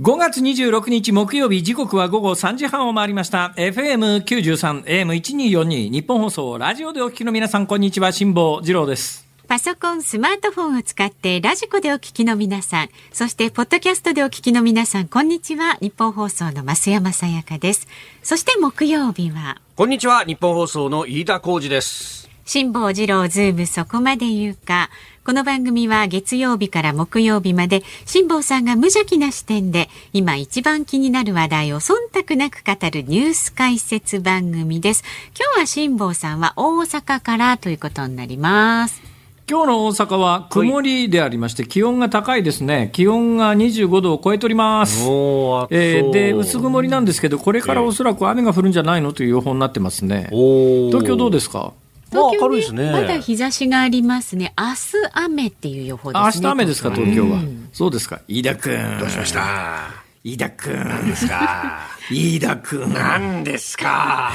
[0.00, 15.74] 5月26日木曜日時刻は午後3時半を回りました FM93 AM1242 ニッポン放送ラジオでお聞きの皆さんこんにちは辛坊治郎ですパソコン、スマートフォンを使ってラジコでお聞きの皆さん、そしてポッドキャストでお聞きの皆さん、こんにちは。
[15.82, 17.88] ニッポン放送の増山さやかです。
[18.22, 24.90] そして木曜日は、こんにちはニッポン放送の飯田浩司です辛坊治郎ズームそこまで言うか。
[25.22, 31.92] この番組は月曜日から木曜日まで辛坊さんが無邪気な視点で今一番気になる話題を忖
[32.26, 35.04] 度なく語るニュース解説番組です。
[35.38, 39.02] 今日は辛坊さんは大阪からということになります。
[39.48, 42.88] 今日の大阪は曇りでありまして気温が高いですね。
[42.94, 45.02] 気温が25度を超えております。
[45.02, 49.12] えーで薄曇りなんですけどこれからおそらく雨が降るんじゃないの？
[49.12, 50.28] という予報になってますね。
[50.30, 51.58] 東京どうですすか？
[51.58, 51.79] まあ
[52.10, 52.90] 東京明るいですね。
[52.92, 54.52] まだ日差しがありますね。
[54.58, 54.76] 明日
[55.12, 56.24] 雨っていう予報ですね。
[56.24, 57.68] 明日雨ですか東京は、うん。
[57.72, 58.20] そうですか。
[58.28, 59.90] 飯田君どうしました？
[60.22, 60.74] 飯田君
[61.06, 61.80] ですか？
[62.10, 64.32] 飯田君何ですか？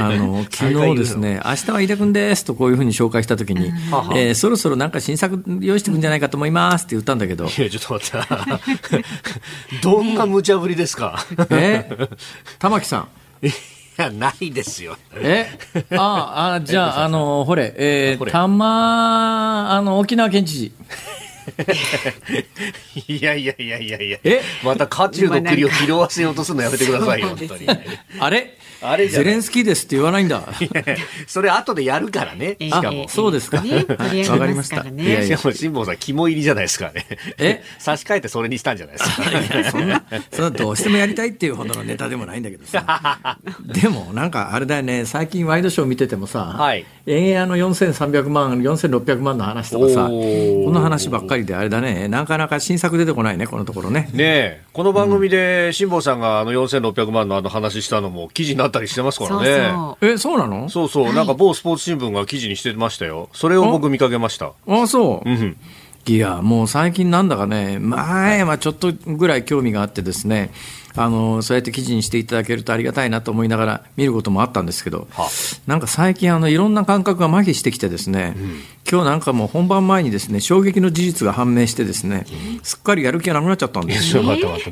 [0.00, 9.04] あの 昨日ですね、明日は飯田君ですとこういうふうに紹介したときに、ははえーそろそろなんか新作用意してくんじゃないかと思いますって言ったんだけど、いやちょっと待って。
[9.82, 11.22] どんな無茶ぶりですか？
[11.50, 11.90] え？
[12.58, 13.08] 玉木さん。
[13.98, 14.96] いやないですよ。
[15.16, 15.46] え？
[15.90, 20.72] ああ、じゃあ、あの、ほれ、えー、たま、あの、沖縄県知事。
[23.06, 24.18] いやいやいやいやいや。
[24.24, 24.40] え？
[24.64, 27.66] また渦中の栗を拾わせようとするのやめてくださいよ本当に。
[28.18, 28.56] あれ？
[28.82, 30.42] あれゼレンスキーですって言わないんだ。
[31.26, 32.56] それ後でやるからね。
[32.58, 33.04] えしかも。
[33.06, 33.58] あ、そうですか。
[33.58, 34.82] わかりました。
[34.82, 37.06] しかも辛坊さん肝入りじゃないですかね。
[37.38, 37.62] え？
[37.78, 39.22] 差し替えてそれにしたんじゃないですか。
[39.70, 43.38] そんな、そんなどうしてもやりたいっていうほどのネタでもないんだけどさ。
[43.64, 46.84] でも、なんかあれだよね、最近ワイドショー見ててもさ、はい。
[47.06, 54.08] 円安の4300万、4600万の話とかさ、この話ばっかりであれだね、なかなか新作出てこないね、このところね。
[54.12, 59.70] ねえ、この番組で辛坊さんがあの4600万のあの話したのも記事になったりしてますからそうね。
[59.72, 60.06] そう。
[60.08, 60.68] え、そうなの？
[60.68, 63.28] そうそう、なんか某スポーツ新聞が記事にしてましたよ。
[63.32, 64.52] それを僕見かけました。
[64.66, 65.30] あ、そう。
[65.30, 65.56] うん。
[66.04, 70.50] いや、もう最近なんだかね、前はちょっとぐらい興味があってですね、
[70.94, 75.28] あの、そうやって記事にしていただけるとありがたいなと思いながら見ることもあったんですけど、は
[75.66, 78.36] なんか最近あの、いろんな感覚が麻痺してきてですね、
[78.90, 82.26] 今日なんかもう本番前にですね、衝撃の事実が判明してですね、
[82.62, 84.22] すっかりやる気がなくなっちゃったんですよ。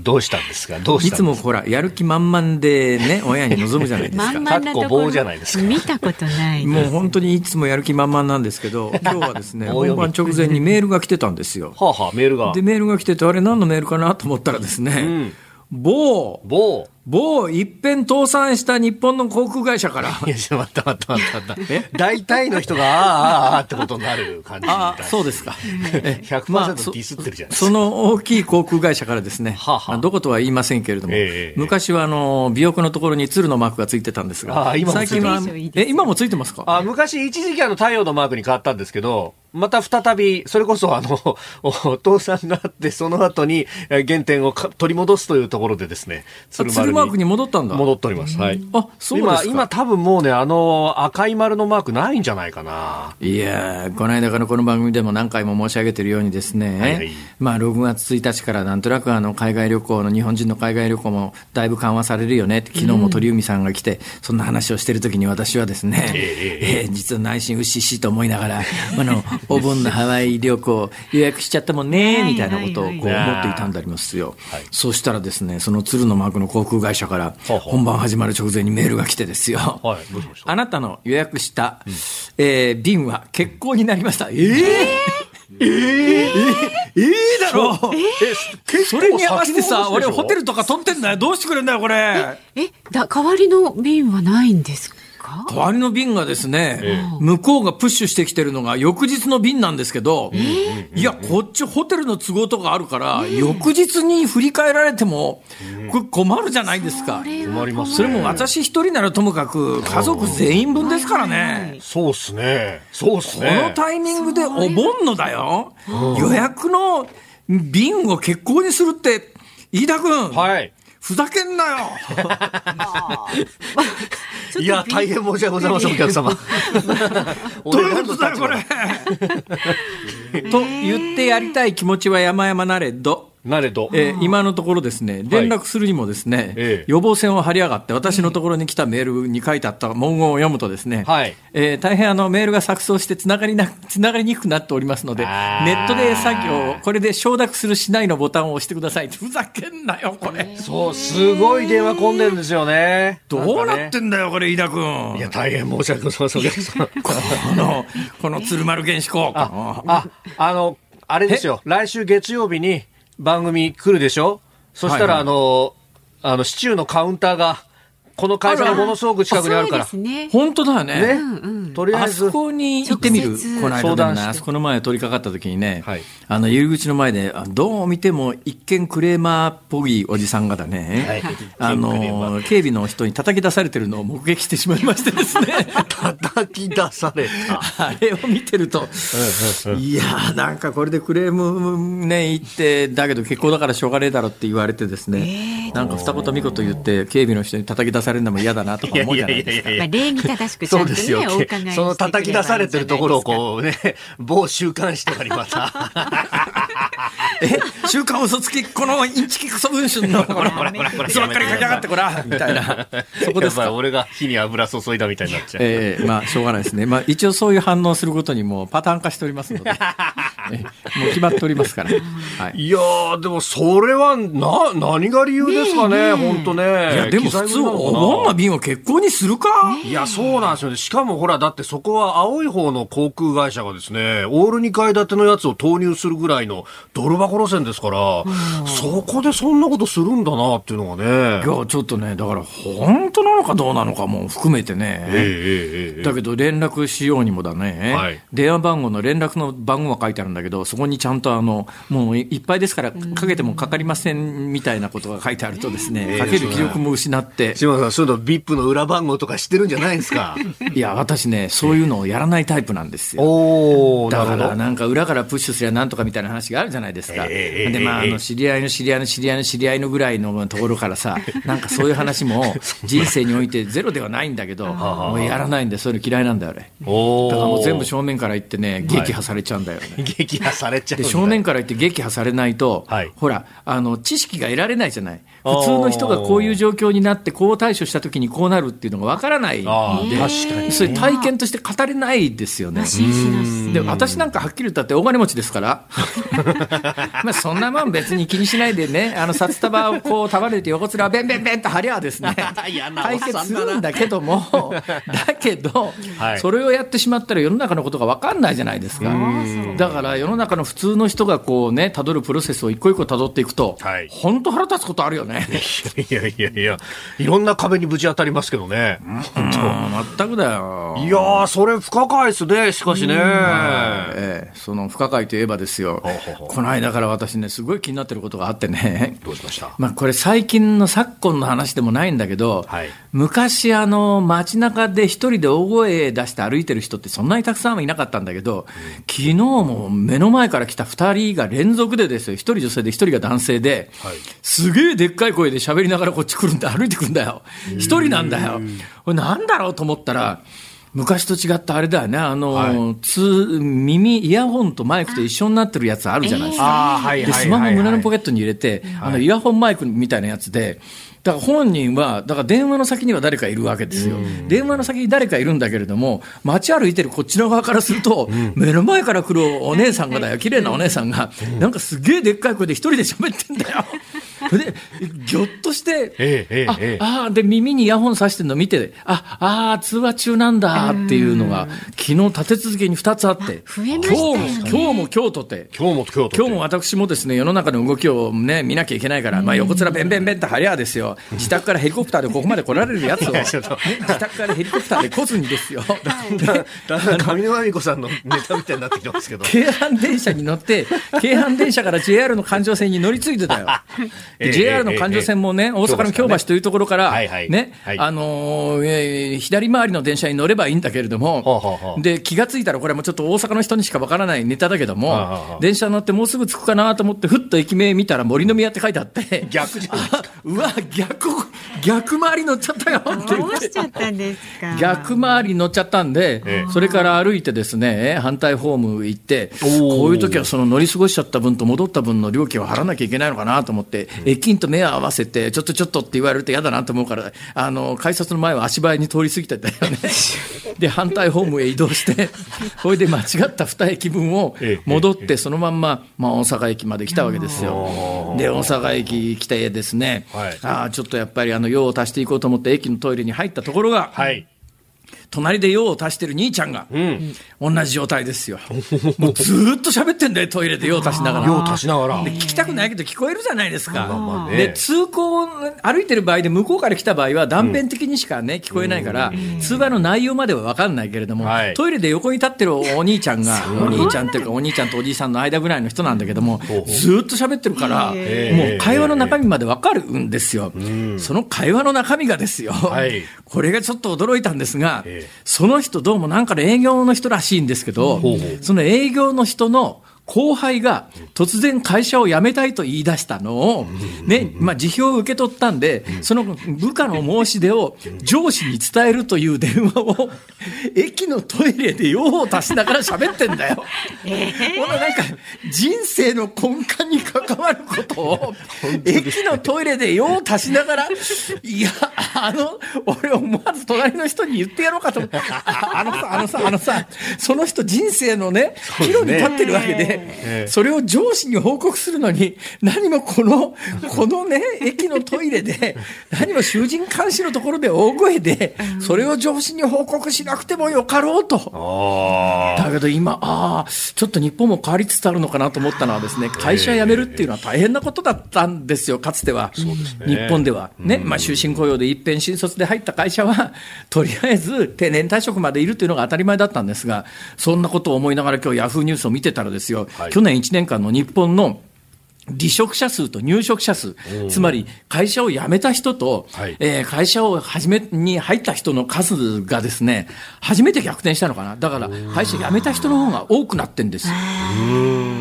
[0.02, 0.76] どうしたんですか？
[0.76, 4.32] いつもほら、やる気満々でね、親に望むじゃないですか。
[4.40, 6.66] 満々なとかっこころ棒じゃないですか見たことない。
[6.66, 11.74] もう本当にいつもやる気満々なんですけど、 今日はですね、本番直前にメールが来てたんですよ。
[11.78, 12.62] はあはあ、メールがで、。
[12.62, 15.32] メールが来てて、あれ何のメールかなと思ったらですね、ん
[15.70, 16.88] 某、某。
[17.06, 21.88] 某一遍倒産した日本の航空会社から、いや、ちょっと待って待って待って待って。
[21.96, 25.56] 大体の人が、ああ、ああ、ってことになる感じみたいああ、そうですか。
[25.92, 27.66] え100%まあディスってるじゃないですか。
[27.66, 36.64] その大きい航空会社からですね、はあはどことは言いませんけれども、ええ昔はあの尾翼のところに鶴のマークがついてたんですが、ああ今もついてる最近はえ今もついてますか？
[36.66, 41.18] あ昔、一時期あの太陽のマークに変わったんですけど、また再び、それこそあの、
[41.62, 47.74] お倒産があって、その後にえ原点をか取り戻すというところでですね、鶴マークに戻ったんだ。
[47.74, 48.38] 戻っております。
[48.38, 48.60] はい。
[48.72, 49.42] あ、そうですか。
[49.44, 53.14] 今、今多分もうね、あの赤い丸のマークないんじゃないかな。
[53.20, 68.60] いやー、この間からこの番組でも何回も申し上げているようにですね、はいはいまあ6月1日からなんとなくあの海外旅行の、日本人の海外旅行もだいぶ緩和されるよねって、昨日も鳥海さんが来て、そんな話をしているときに私はですね、えー実は内心うっしっしと思いながら、
[68.98, 74.36] あの、お盆のハワイ旅行予約しちゃったもんね、みたいなことをこうはい思っていたんでありますよ。
[74.50, 79.58] はいそしたらですね、その鶴のマークの航空会社から本番始まる直前にメールが来てですよ。
[79.82, 80.50] はい、どうしました？
[80.52, 81.82] あなたの予約した、
[82.38, 84.28] えー便は欠航になりました。
[84.30, 84.64] えー、
[85.60, 85.68] えー、
[86.96, 87.78] えー、だろ
[88.72, 91.16] え、それに合わせてさ、俺ホテルルとか取ってんだよ。
[91.16, 92.38] どうしてくれんだよ、これ。
[92.56, 94.96] え、だ、代わりの便はないんですか？
[95.48, 96.80] 代わりの便がですね、
[97.20, 100.32] 向こうがプッシュしてきてるのが翌日の便なんですけど、
[100.94, 105.42] いや、こっちホテルの都合とかあるから、翌日に振り返られても、
[106.10, 107.22] 困るじゃないですか。
[107.24, 111.78] 困りますねそれも私一人ならともかく、家族全員分ですからね。
[111.80, 112.80] そうっすね。
[112.92, 113.68] そうっすこね。
[113.68, 115.72] のタイミングでお盆のだよ、
[116.18, 117.06] 予約の
[117.48, 119.34] 便を欠航にするって、
[119.72, 120.72] 飯田君、はい。
[121.00, 121.90] ふざけんなよ。
[124.58, 126.30] いや、大変申し訳ございません、お客様。
[127.64, 128.64] どういうことだよ、これ。
[130.50, 133.88] と言ってやりたい気持ちは山々なれど、なれど。
[133.92, 149.08] えー今のところですね、連絡するにもですね、ええ予防線を張り上がって、私のところに来たメールに書いてあった文言を読むとですね、はいえー大変あのメールが錯綜してつながりな、 つながりにくくなっておりますので、ネットで作業を、これで承諾するしないのボタンを押してください。
[149.08, 150.56] ふざけんなよ、これ。
[150.56, 153.20] そう、すごい電話込んでるんですよね。
[153.28, 155.16] どうなってんんだよ、これ、飯田君。
[155.16, 156.88] いや、大変申し訳ございませんお客さん。
[157.02, 157.12] こ
[157.56, 157.86] の、
[158.20, 159.32] この鶴丸原子校。
[159.34, 160.06] あ、あ、
[160.36, 160.76] あの、
[161.06, 161.60] あれですよ。
[161.64, 162.84] 来週月曜日に
[163.20, 164.40] 番組来るでしょ？
[164.74, 165.20] そしたら、はいはい。
[165.20, 165.74] あの、
[166.22, 167.62] あの、シチューのカウンターが、
[168.20, 169.86] この会社のものすごく近くにあるから。
[169.94, 170.28] ね。
[170.30, 171.18] 本当だよね。
[171.18, 171.74] ね。
[171.74, 173.38] とりあえずあそ、こに行ってみる？
[173.62, 181.22] この間でもね、相談してあそこの前通りかかった時にね、はいあの入り口の前で、あどう見ても一見クレーマーっぽいおじさんがだね、はい
[181.58, 185.46] あの警備の人に叩き出されてるのを目撃してしまいましてですね。
[185.88, 187.86] 叩き出された。
[187.86, 188.88] あれを見てると、
[189.78, 199.70] いやー、なんかこれでクレームね、言って、だけど結構だからしょうがねえだろって言われてですね、なんか二言三言言って、警備の人に叩き出されるのも嫌だなとか思うじゃないですか。
[199.70, 201.74] まあ、礼儀正しくちゃんとそうですよね、お伺い。
[201.74, 203.76] その叩き出されてるところをこうね、
[204.18, 205.90] 某週刊誌とかにまた。
[207.42, 207.58] え
[207.88, 212.86] 週刊嘘つき、このインチキクソ文春の、こらこらこらこら嘘ばっかり書きやがって、こらみたいな、
[213.24, 213.72] そこですか？
[213.72, 215.62] 俺が火に油注いだみたいになっちゃう。
[215.62, 216.86] ええまあ、しょうがないですね。
[216.86, 219.76] まあ、一応そういう反応することにもパターン化しておりますので、ええ
[220.58, 221.90] もう決まっておりますから。
[221.90, 222.60] はい。
[222.60, 226.62] いやー、でもそれは、な、何が理由ですかね、本当ね。
[226.62, 229.48] いや、でも普通、お盆の便を結構にするか、
[229.84, 230.76] いや、そうなんですよね。
[230.76, 236.64] しかもほら、だってそこは青い方の航空会社がですね、オール2階建てのやつを投入するぐらいの
[236.94, 238.24] ドル箱路線ですから、
[238.66, 241.44] そこでそんなことするんだなっていうのがね。
[241.44, 245.06] いや、ちょっとね、だから、本当なのかどうなのかも含めてね。
[245.08, 256.18] ええええええだけど連絡しようにもだね、はい電話番号の連絡の番号が書いてあるんだけど、そこにちゃんとあのもういっぱいですから、かけてもかかりませんみたいなことが書いてあると、ですね、ええ。
[256.18, 260.36] かける気力も失って、島田さん、そういうの VIP の裏番号とか知ってるんじゃないですか？
[260.74, 263.22] いや、私ね、そういうのをやらないタイプなんですよ。
[263.22, 267.26] おー、だからなんか裏からプッシュすりゃなんとかみたいな話があるじゃないですか。
[267.28, 268.08] ええで、まあ、あえ。
[268.08, 272.54] えの、知り合いの知り合いの知り合いの知り合いのぐらいのところからさ、 なんかそういう話も
[272.84, 276.70] 人生においてゼロではないんだけど、もうやらないんで、そういうの嫌いなんだよ、俺。
[276.84, 277.30] おー。
[277.30, 279.86] だからもう全部正面から言ってね、撃破されちゃうんだよね。
[280.38, 283.12] 撃破されちゃうんでだ正面から言って撃破されないと、はい。
[283.16, 292.84] ほらあの、知識が得られないじゃない、普通の人がこういう状況になって、こう対処したときにこうなるっていうのがわからないで、確かにそれ体験として語れないですよね。
[293.72, 295.84] で私なんかはっきり言ったって大金持ちですから、
[297.24, 304.74] まあそんなもん別に気にしないでね、あの札束をこう束ねて横面をベンベンベンと張りゃですね、 解決するんだけども、
[305.26, 306.40] だけど、はい。
[306.40, 309.10] それをやってしまったら世の中のことが分かんないじゃないですか。
[309.76, 315.29] だから世の中の普通の人がこうね、辿るプロセスを一個一個辿っていくとはい、本当腹立つことあるよね。
[315.38, 316.76] いやいやいや、
[317.18, 318.98] いろんな壁にぶち当たりますけどね。
[319.06, 319.20] うん
[320.18, 320.96] 全くだよ。
[320.98, 323.14] いやー、それ不可解ですね、しかしね。
[323.18, 326.02] ええその不可解といえばですよ。
[326.48, 329.70] この間から私ね、すごい気になってることがあってね、どうしました？
[329.78, 332.90] まあ、これ、最近の昨今の話でもないんだけど、はい。
[333.12, 338.66] 昔、あの街中で一人で大声出して歩いてる人って、そんなにたくさんはいなかったんだけど、
[339.10, 344.14] 昨日も目の前から来た2人が連続でですよ、1人女性で1人が男性で、はい。
[344.42, 347.12] すげえでっかい声で喋りながらこっち来るんだ、歩いてくん。
[347.12, 348.60] だよ、1人なんだよ、
[349.04, 350.40] これなんだろうと思ったら、
[350.92, 352.96] 昔と違ったあれだよね、あの、はい。
[353.00, 353.20] つ
[353.60, 357.00] 耳、イヤホンとマイクと一緒になってるやつあるじゃないですか。
[357.14, 359.22] で、スマホ胸のポケットに入れて、あの、はい。
[359.22, 360.80] イヤホンマイクみたいなやつで、
[361.22, 364.16] だから本人は、だから電話の先には誰かいるわけですよ。
[364.48, 373.84] 電話の先に誰かいるんだけれども、街歩いてるこっちの側からすると、目の前から来るお姉さんがだよ、綺麗なお姉さんが、なんかすげえでっかい声で一人で喋ってんだよ。
[374.52, 374.74] で、
[375.26, 376.98] ぎょっとして、ええええあええ。
[377.00, 386.36] あーで、耳にイヤホンさしてるの見て、あ、あー通話中なんだっていうのが、昨日立て続けに2つあって、今日も、今日も今日とて、今日も今日と。
[386.36, 399.44] 今日も私もですね世の中の動きを、ね、見なきゃいけないから、まあ、横面べんべんべんってはりゃあですよ、自宅からヘリコプターでここまで来られるやつを、自宅からヘリコプターで来ずにですよ、だんだん上沼恵美子さんのネタみたいになってきてますけど。
[399.44, 400.86] 京阪電車に乗って、
[401.20, 403.66] 京阪電車から JR の環状線に乗り継いでたよ。
[404.38, 407.12] ええで JR の環状線もね、大阪の京橋というところから、
[407.48, 407.72] ね。
[409.38, 420.72] 左回りの電車に乗ればいいんだけれどもで、気がついたら、これもちょっと大阪の人にしかわからないネタだけどもはあはあ、電車乗ってもうすぐ着くかなと思って、ふっと駅名見たら森の宮って書いてあって、逆じゃないあ うわ、
[421.08, 421.28] 逆、
[421.84, 424.76] 逆回り乗っちゃったよってどうしちゃったんですか？
[424.78, 439.98] 逆回り乗っちゃったんで、えそれから歩いてですね、反対ホーム行って、こういう時はその乗り過ごしちゃった分と戻った分の料金を払わなきゃいけないのかなと思って、駅員と目を合わせて、ちょっとちょっとって言われると嫌だなと思うから、あの、改札の前は足早に通り過ぎてたよね。
[440.78, 442.28] で、反対ホームへ移動して、
[442.82, 448.34] それで間違った2駅分を戻って、そのまんま、まあ、大阪駅まで来たわけですよ。
[448.38, 450.58] で、大阪駅来てですね、はい。
[450.62, 454.46] ああ、ちょっとやっぱりあの、用を足していこうと思って、駅のトイレに入ったところが、はい。
[455.30, 457.34] 隣で用を足してる兄ちゃんが、うん。
[457.60, 458.58] 同じ状態ですよ。
[459.18, 461.46] もうずーっと喋ってんだよ、トイレで用を足しながら。
[461.46, 462.24] 用を足しながら。
[462.24, 464.48] で聞きたくないけど聞こえるじゃないですか。
[464.50, 480.72] で、通行、歩いてる場合で向こうから来た場合は断片的にしかね、聞こえないから、通話の内容までは分かんないけれども、はいトイレで横に立ってるお兄ちゃんが、 お兄ちゃんっていうかお兄ちゃんとおじいさんの間ぐらいの人なんだけども、ずーっと喋ってるから、もう会話の中身まで分かるんですよ。
[481.18, 493.86] その会話の中身がですよ、はいこれがちょっと驚いたんですがええ、その人どうもなんかの営業の人らしいんですけどほうほう、その営業の人の後輩が突然会社を辞めたいと言い出したのを、
[494.24, 500.30] ね、まあ辞表を受け取ったんで、その部下の申し出を上司に伝えるという電話を、
[500.94, 503.74] 駅のトイレで用を足しながら喋ってんだよ。
[503.74, 503.82] こ
[504.86, 505.24] のなんか、
[505.72, 508.54] 人生の根幹に関わることを、
[509.04, 511.08] 駅のトイレで用を足しながら、
[511.62, 511.90] いや、
[512.34, 515.18] あの、俺思わず隣の人に言ってやろうかと。
[515.18, 517.06] 思って、ああのさ、あのさ、あのさ、
[517.36, 523.74] その人人生のね、岐路に立ってるわけで、ええそれを上司に報告するのに、何もこの、
[524.08, 525.96] このね、駅のトイレで、
[526.30, 531.58] 何も囚人監視のところで大声で、それを上司に報告しなくてもよかろうと。
[532.78, 539.70] だけど今、ああ、ちょっと日本も変わりつつあるのかなと思ったのはですね、会社辞めるっていうのは大変なことだったんですよ、かつては。
[539.74, 540.90] 日本では。
[540.98, 543.72] ね、まあ終身雇用で一遍新卒で入った会社は、
[544.10, 547.24] とりあえず定年退職までいるというのが当たり前だったんですが、
[547.56, 550.32] そんなことを思いながら今日ヤフーニュースを見てたらですよ、はい。
[550.32, 551.80] 去年1年間の日本の
[552.58, 554.16] 離職者数と入職者数、
[554.48, 556.76] つまり会社を辞めた人と、はい。
[556.80, 560.28] えー会社を初めに入った人の数がですね、
[560.60, 561.76] 初めて逆転したのかな。
[561.76, 564.34] だから会社辞めた人の方が多くなってんですよ。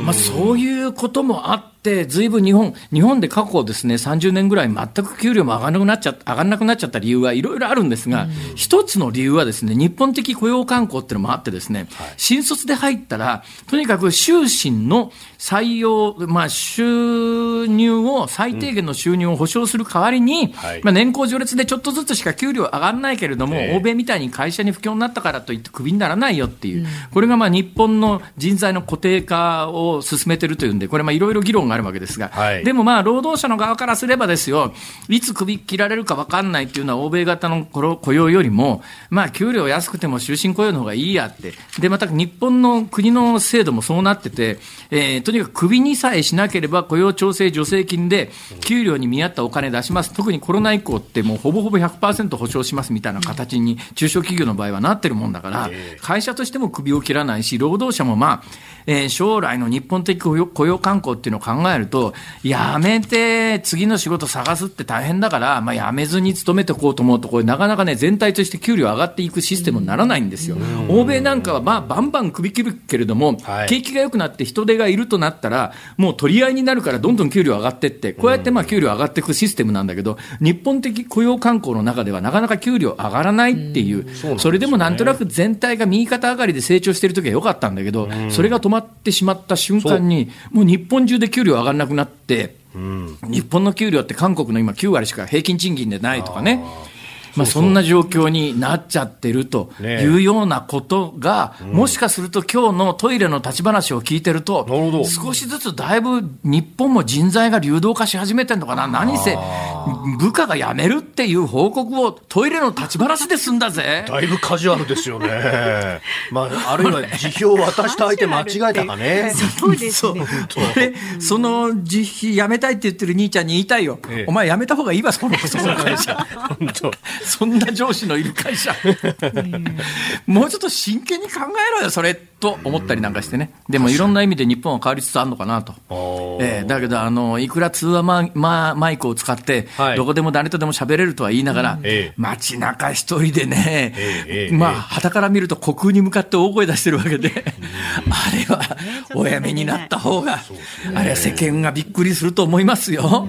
[0.04, 20.82] まあ、そういうこともあって、ずいぶん日本、日本で過去ですね、30年ぐらい全く給料も上がらなくなっちゃ上がらなくなっちゃった理由はいろいろあるんですが、一つの理由はですね、日本的雇用慣行っていうのもあってですね、新卒で入ったら、とにかく終身の採用、まあ、収入を、最低限の収入を保証する代わりに、はい。
[20.84, 23.78] まあ、年功序列でちょっとずつしか給料上がらないけれども、ええ。
[23.78, 32.66] 欧米みたいに会社に不況になったからといってクビにならないよっていう、これがまあ日本の人材の固定化を進めてるというんで、これまあいろいろ議論があるわけですが、はい。
[32.66, 34.74] でもまあ労働者の側からすればですよ、
[35.08, 44.60] いつクビ切られるか分かんないっていうのは欧米型の雇用よりも、まあ給料安くても終身雇用の方がいいやって、でまた日本の国の制度もそうなってて、
[44.92, 55.70] えーとにかくクビにさえしなければ雇用調整助成金で給料に見合ったお金出します、特にコロナ以降ってもうほぼほぼ100%保証しますみたいな形に中小企業の場合はなってるもんだから、
[56.02, 58.44] 会社としても首を切らないし、労働者もまあ、
[58.86, 62.14] えー将来の日本的雇用雇用慣行っていうのを考えると、
[62.44, 70.58] やめて次の仕事探すって大変だから、まあ、やめずに勤めておこうと思うと、これなかなかね、全体として給料上がっていくシステムにならないんですよ。
[70.90, 73.68] 欧米なんかはまあ、バンバン首切るけれども、はい。
[73.68, 96.64] 景気が良くなって人手がいるとなったら、もう取り合いになるからどんどん給料上がってって、こうやってまあ給料上がっていくシステムなんだけど、日本的雇用慣行の中ではなかなか給料上がらないっていう、それでもなんとなく全体が右肩上がりで成長してる時は良かったんだけど、それが止まってしまった瞬間に、もう日本中で給料上がらなくなって、日本の給料って韓国の今9割しか平均賃金でないとかね。
[97.36, 109.38] まあ、そんな状況になっちゃってるというようなことが、もしかすると今日のトイレの立ち話を聞いてるとなるほど、少しずつだいぶ日本も人材が流動化し始めてるのかな、何せ
[110.18, 114.06] 部下が辞めるっていう報告をトイレの立ち話で済んだぜ。
[114.08, 115.28] だいぶカジュアルですよね。
[116.32, 119.34] まあ、あるいは 辞表を渡した相手間違えたかね。
[119.60, 120.26] そうですね。
[120.76, 124.00] で、その実費辞めたいって言ってる兄ちゃんに言いたいよ。
[124.10, 126.16] ええお前辞めた方がいいわ、そのその会社。
[126.60, 126.92] 本当
[127.24, 128.74] そんな上司のいる会社。
[130.28, 133.52] もうちょっと真剣に考えろよ、それ、と思ったりなんかしてね。
[133.68, 135.74] でもいろんな意味で日本は変わりつつあるのかなと。
[136.42, 142.14] ええだけど、あの、いくら通話マママイクを使ってはい、どこでも誰とでも喋れるとは言いながら、ええ。
[142.18, 147.44] 街中一人でね、ええええまあ、旗から見ると虚空に向かって大声出してるわけで、
[148.10, 148.78] あれは、
[149.16, 150.40] おやめになった方が、
[150.96, 153.28] あれは世間がびっくりすると思いますよ。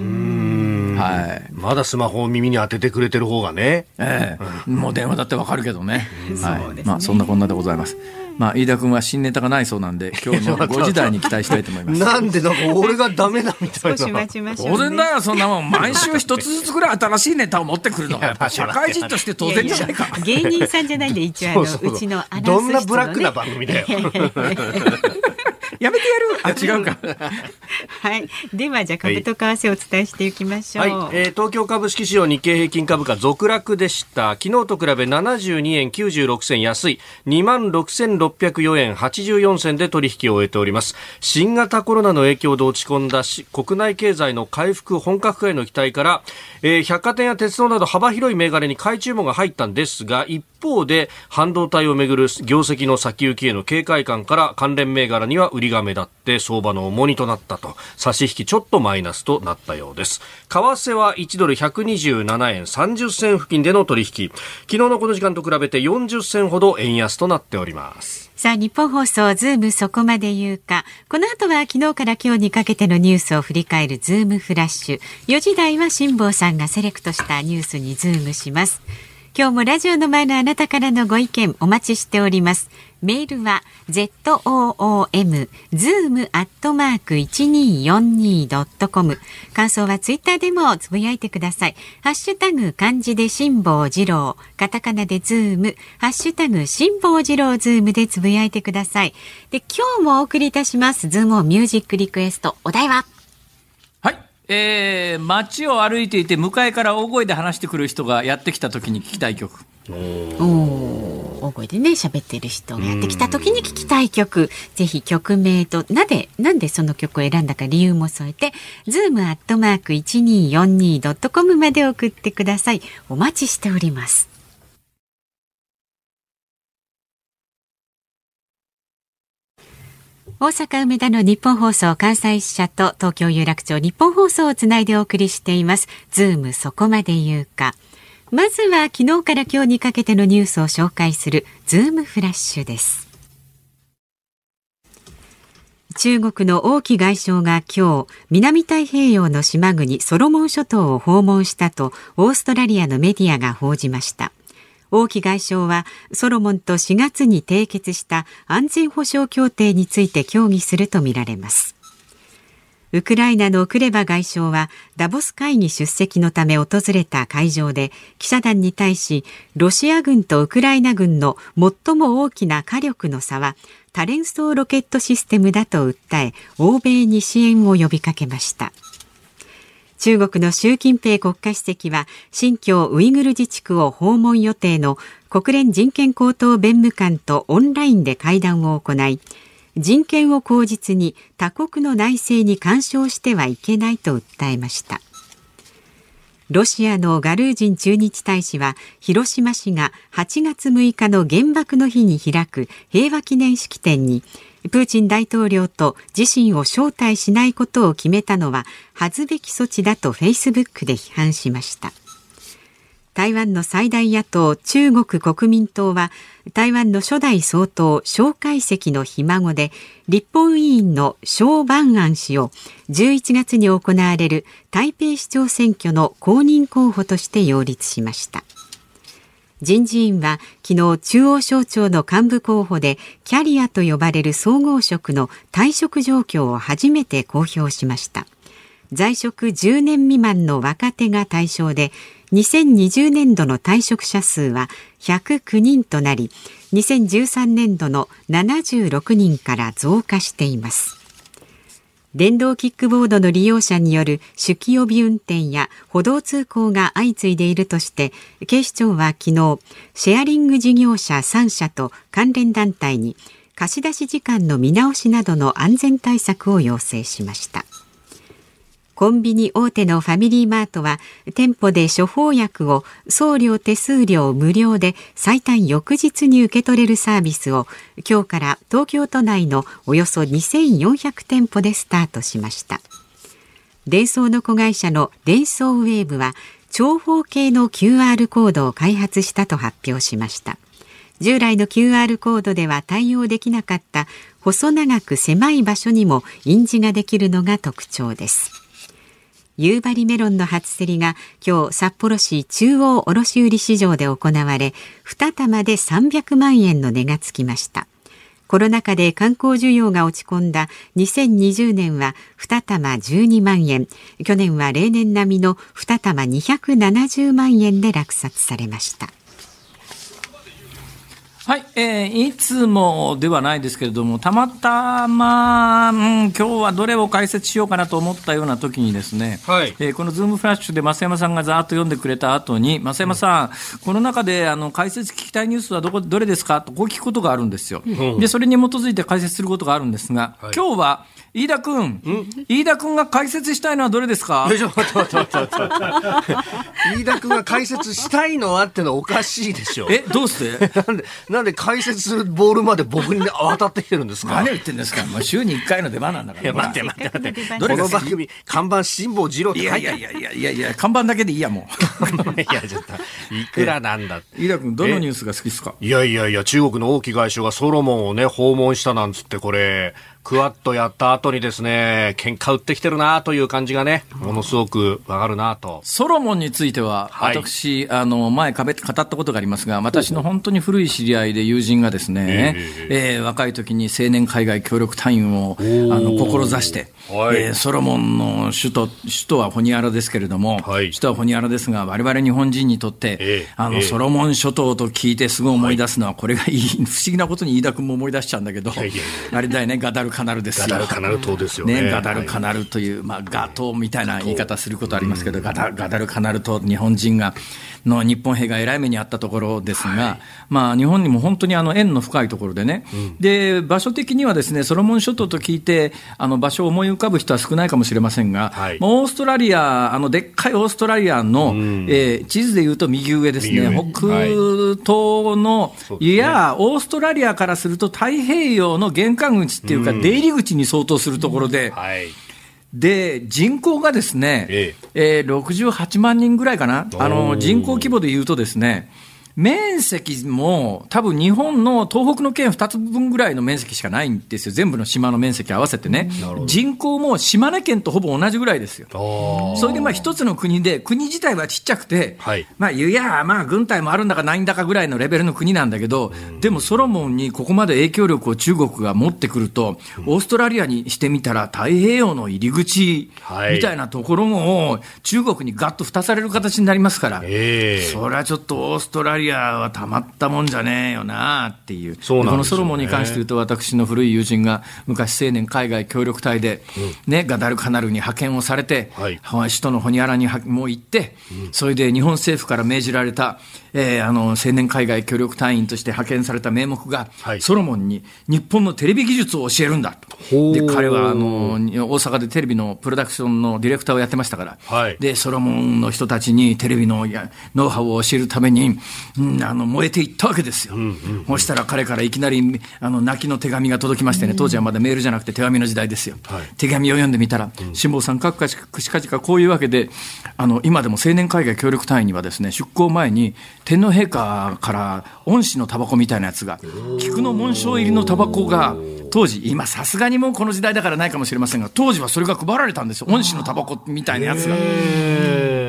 [1.00, 6.08] はい、まだスマホを耳に当ててくれてる方がね、ええ、もう電話だってわかるけどね、
[6.42, 7.96] はい、まあそんなこんなでございます。
[8.40, 12.00] まあ、飯田君は新ネタがないそうなんで、今日の5時台に期待したいと思います。
[12.00, 13.98] なんで、なんか俺がダメだみたいな。
[14.56, 15.70] 当然だよ、そんなもん。
[15.70, 20.08] 毎週一つずつぐらい新しいネタを持ってくるのが、やっぱ社会人として当然じゃないか。
[20.24, 23.86] 芸人さんじゃないんで、一応あの、うちのアナウンス、ね、どんなブラックな番組だよ。
[25.80, 26.98] やめてやる あ、違うか。
[28.02, 28.28] はい。
[28.52, 30.88] では、じゃあ、株と為替をお伝えしていきましょう。
[30.88, 34.36] はい、えー、東京株式市場日経平均株価続落でした。
[34.40, 40.94] 昨日と比べ72円96銭安い、26,604円84銭で取引を終えております。
[41.20, 46.22] 新型コロナの影響で落ち込んだし、国内経済の回復本格化への期待から、
[46.60, 64.30] えー、百貨店や鉄道など幅広い銘柄に買い注文が入ったんですが、一方で、半導体をめぐる業績の先行きへの警戒感から関連銘柄には売りが目立って相場の重荷となったと差し引きちょっとマイナスとなったようです為替は1ドル127円30銭付近での取引
[64.62, 70.86] 昨日のこの時間と比べて40銭ほど円安となっておりますさあ、ニッポン放送、ズームそこまで言うか。
[71.10, 75.00] この後は昨日から今日にかけてのニュースを振り返るズームフラッシュ。
[75.26, 78.80] 4時台は辛坊さんがセレクトしたニュースにズームします。
[79.36, 82.70] 今日もラジオの前のあなたからのご意見お待ちしております。
[83.02, 89.18] メールは zoom zoom アットマーク一二四二ドットコム。
[89.54, 91.76] 感想はツイッターでもつぶやいてください。
[92.02, 99.14] ハッシュタグ漢字で辛坊治郎、カタカナでズーム、ハッシュタグ辛坊治郎ズームでつぶやいてください。
[99.50, 103.06] で今日もお送りいたしますズームミュージックリクエストお題は？
[104.02, 104.18] はい。
[104.48, 109.64] えー、街を歩いていて向かいから大声で話してくる人がやってきた時に聞きたい曲。
[110.40, 118.52] お大声でね喋ってる人がやってきた時に聞きたい曲ぜひ曲名となでなんでその曲を選んだか理由も添えて
[118.86, 124.30] ズームアットマーク一二四二ドットコムまで送ってくださいお待ちしております
[130.42, 135.86] 大阪梅田のニッポン放送関西支社と東京有楽町ニッポン放送をつないでお送りしています。
[136.12, 137.74] ズームそこまで言うか。
[138.32, 143.08] まずは昨日から今日にかけてのニュースを紹介するズームフラッシュです。
[145.96, 154.30] 中国の王毅外相が今日、南太平洋の島国ソロモン諸島を訪問したとオーストラリアのメディアが報じました。
[154.92, 161.76] 王毅外相はソロモンと4月に締結した安全保障協定について協議するとみられます
[162.92, 169.24] ウクライナのクレバ外相はダボス会議出席のため訪れた会場で記者団に対し
[169.56, 173.56] ロシア軍とウクライナ軍の最も大きな火力の差は
[173.92, 178.72] 多連装ロケットシステムだと訴え欧米に支援を呼びかけました。
[179.98, 184.96] 中国の習近平国家主席は新疆ウイグル自治区を訪問予定の
[185.28, 189.20] 国連人権高等弁務官とオンラインで会談を行い
[189.76, 195.00] 人権を口実に他国の内政に干渉してはいけないと訴えました。
[196.50, 204.24] ロシアのガルージン駐日大使は広島市が8月6日の原爆の日に開く平和記念式典に
[204.72, 211.92] プーチン大統領と自身を招待しないことを決めたのは恥ずべき措置だとフェイスブックで批判しました。
[213.20, 216.10] 台湾の最大野党中国国民党は
[216.54, 219.72] 台湾の初代総統蒋介石のひ孫で
[220.08, 222.48] 立法委員の蒋万安氏を
[222.88, 228.42] 11月に行われる台北市長選挙の公認候補として擁立しました。
[229.60, 238.26] 人事院は昨日中央省庁の幹部候補でキャリアと呼ばれる総合職の退職状況を初めて公表しました。
[238.92, 241.92] 在職10年未満の若手が対象で
[242.32, 244.68] 2020年度の退職者数は
[245.00, 246.30] 109人となり
[246.72, 251.00] 2013年度の76人から増加しています。
[252.14, 258.12] 電動キックボードの利用者による酒気帯び運転や歩道通行が相次いでいるとして
[258.48, 259.58] 警視庁は昨日
[259.94, 263.16] シェアリング事業者3社と関連団体に
[263.54, 267.64] 貸し出し時間の見直しなどの安全対策を要請しました。
[269.00, 271.00] コンビニ大手のファミリーマートは
[271.34, 277.66] 店舗で処方薬を送料手数料無料で最短翌日に受け取れるサービスを
[278.06, 282.82] 今日から東京都内のおよそ2400店舗でスタートしました。
[283.86, 286.34] デンソーの子会社のデンソーウェーブは
[286.70, 290.58] 長方形の QR コードを開発したと発表しました。
[291.22, 294.06] 従来の QR コードでは対応できなかった
[294.42, 298.59] 細長く狭い場所にも印字ができるのが特徴です。
[299.62, 304.72] 夕張メロンの初競りが今日札幌市中央卸売市場で行われ
[305.04, 307.86] 2玉で300万円の値がつきました。
[308.46, 313.86] コロナ禍で観光需要が落ち込んだ2020年は2玉12万円。
[314.24, 319.08] 去年は例年並みの2玉270万円で落札されました。
[321.50, 336.62] はい、えー、いつもではないですけれども、たまたま、うん、今日はどれを解説しようかなと思ったような時にですね、はい、えー、このズームフラッシュで増山さんがざーっと読んでくれた後に、増山さん、うん、この中であの解説聞きたいニュースはどこどれですか？
[336.62, 337.82] とこう聞くことがあるんですよ。
[337.84, 342.02] うん、で、それに基づいて解説することがあるんですが、はい、今日は飯田君、
[342.48, 344.48] 飯田君が解説したいのはどれですか？
[344.50, 346.34] ちょっと待って待って待って。
[346.96, 349.86] 飯田君が解説したいのはってのはおかしいでしょ。
[349.88, 350.82] え、どうして？
[350.86, 354.34] なんで、なんで解説するボールまで僕に渡ってきてるんですか？
[354.34, 356.42] 何を言ってんですか、まあ、週に1回の出番なんだから。
[356.42, 357.58] いや、待って待って待って。
[357.60, 361.68] この番組、看板辛抱二郎って書いていやいやいやいやいや、看板だけでいいや、も
[362.36, 362.40] う。
[362.42, 362.94] いや、ちょっと、
[363.32, 365.76] いくらなんだ飯田君、どのニュースが好きですか？
[365.80, 375.80] いやいやいや、中国の王毅外相がソロモンをね、訪問したなんつって、これ、クワッドやった後にですね、喧嘩売ってきてるなという感じがね、ものすごくわかるなと。
[375.82, 382.54] ソロモンについては、はい、私、あの、前語ったことがありますが、私の本当に古い知り合いで友人がですね、
[382.90, 398.72] えー、えー、若い時に青年海外協力隊員を、あの、志して、はい、えー、ソロモンの首都、首都はホニアラですけれども、はい、首都はホニアラですが、我々日本人にとって、えー、あの、えー、ソロモン諸島と聞いてすごい思い出すのは、これがいい、 不思議なことに飯田君も思い出しちゃうんだけど、
[399.32, 400.66] あれだよね、ガダルカナルですよ。
[400.68, 401.82] ガダルカナル島ですよね。
[401.82, 407.34] ねガダルカナルという、まあ、ガ島みたいな言い方することありますけど、ガダガダルカナル島、日本人が、
[407.86, 424.86] の日本兵がえらい目にあったところですが、はい、まあ、日本にも本当にあの縁の深いところでね、うん、で、場所的にはですね、ソロモン諸島と聞いて、あの、場所を思い浮かぶ人は少ないかもしれませんが、はい、オーストラリア、あの、でっかいオーストラリアの、うん、えー、地図でいうと右上ですね、北東
[425.36, 432.08] の、はい、いや、オーストラリアからすると太平洋の玄関口っていうか、出入り口に相当するところで、はい
[432.72, 435.18] で、人口がですね、ええ。
[435.18, 438.88] えー、68万人ぐらいかな、あの人口規模でいうとですね、
[439.40, 446.10] 面積も多分日本の東北の県2つ分ぐらいの面積しかないんですよ、全部の島の面積合わせてね、
[446.44, 448.86] 人口も島根県とほぼ同じぐらいですよ。
[449.56, 463.10] それでまあ一つの国で、国自体はちっちゃくて、はい、まあ、いや、まあ、軍隊もあるんだかないんだかぐらいのレベルの国なんだけど、でもソロモンにここまで影響力を中国が持ってくると、オーストラリアにしてみたら太平洋の入り口
[463.52, 476.62] みたいなところも、中国にがっと蓋される形になりますから、それはちょっとオーストラリアはたまったもんじゃねえよなっていう、そうこのソロモンに関して言うと、私の古い友人が昔、青年海外協力隊で、
[477.06, 481.14] ね、ガダルカナルに派遣をされて、はい、首都のホニアラにも行って、
[481.52, 483.38] それで日本政府から命じられた、
[483.72, 490.52] えー、あの青年海外協力隊員として派遣された名目が、はい、ソロモンに日本のテレビ技術を教えるんだと。
[490.52, 491.58] で彼はあの大
[491.98, 497.06] 阪でテレビのプロダクションのディレクターをやってましたから、はい、でソロモンの人たちにテレビの
[497.54, 498.78] ノウハウを教えるために、
[499.18, 500.74] うん、あの燃えていったわけですよ。
[500.74, 500.90] うんうんう
[501.22, 506.16] ん、そしたら彼からいきなりあの泣きの手紙が届きましてね、当時はまだメールじゃなくて手紙の時代ですよ。
[506.26, 509.90] はい、手紙を読んでみたら、辛坊さん、かくかしかじかこういうわけで、
[510.36, 516.58] あの今でも青年海外協力隊員にはですね出航前に天皇陛下から恩師のタバコみたいなやつが、
[516.98, 518.74] 菊の紋章入りのタバコが、
[519.10, 523.06] 当時、今さすがにもうこの時代だからないかもしれませんが、当時はそれが配られたんですよ。
[523.10, 524.56] 恩師のタバコみたいなやつが。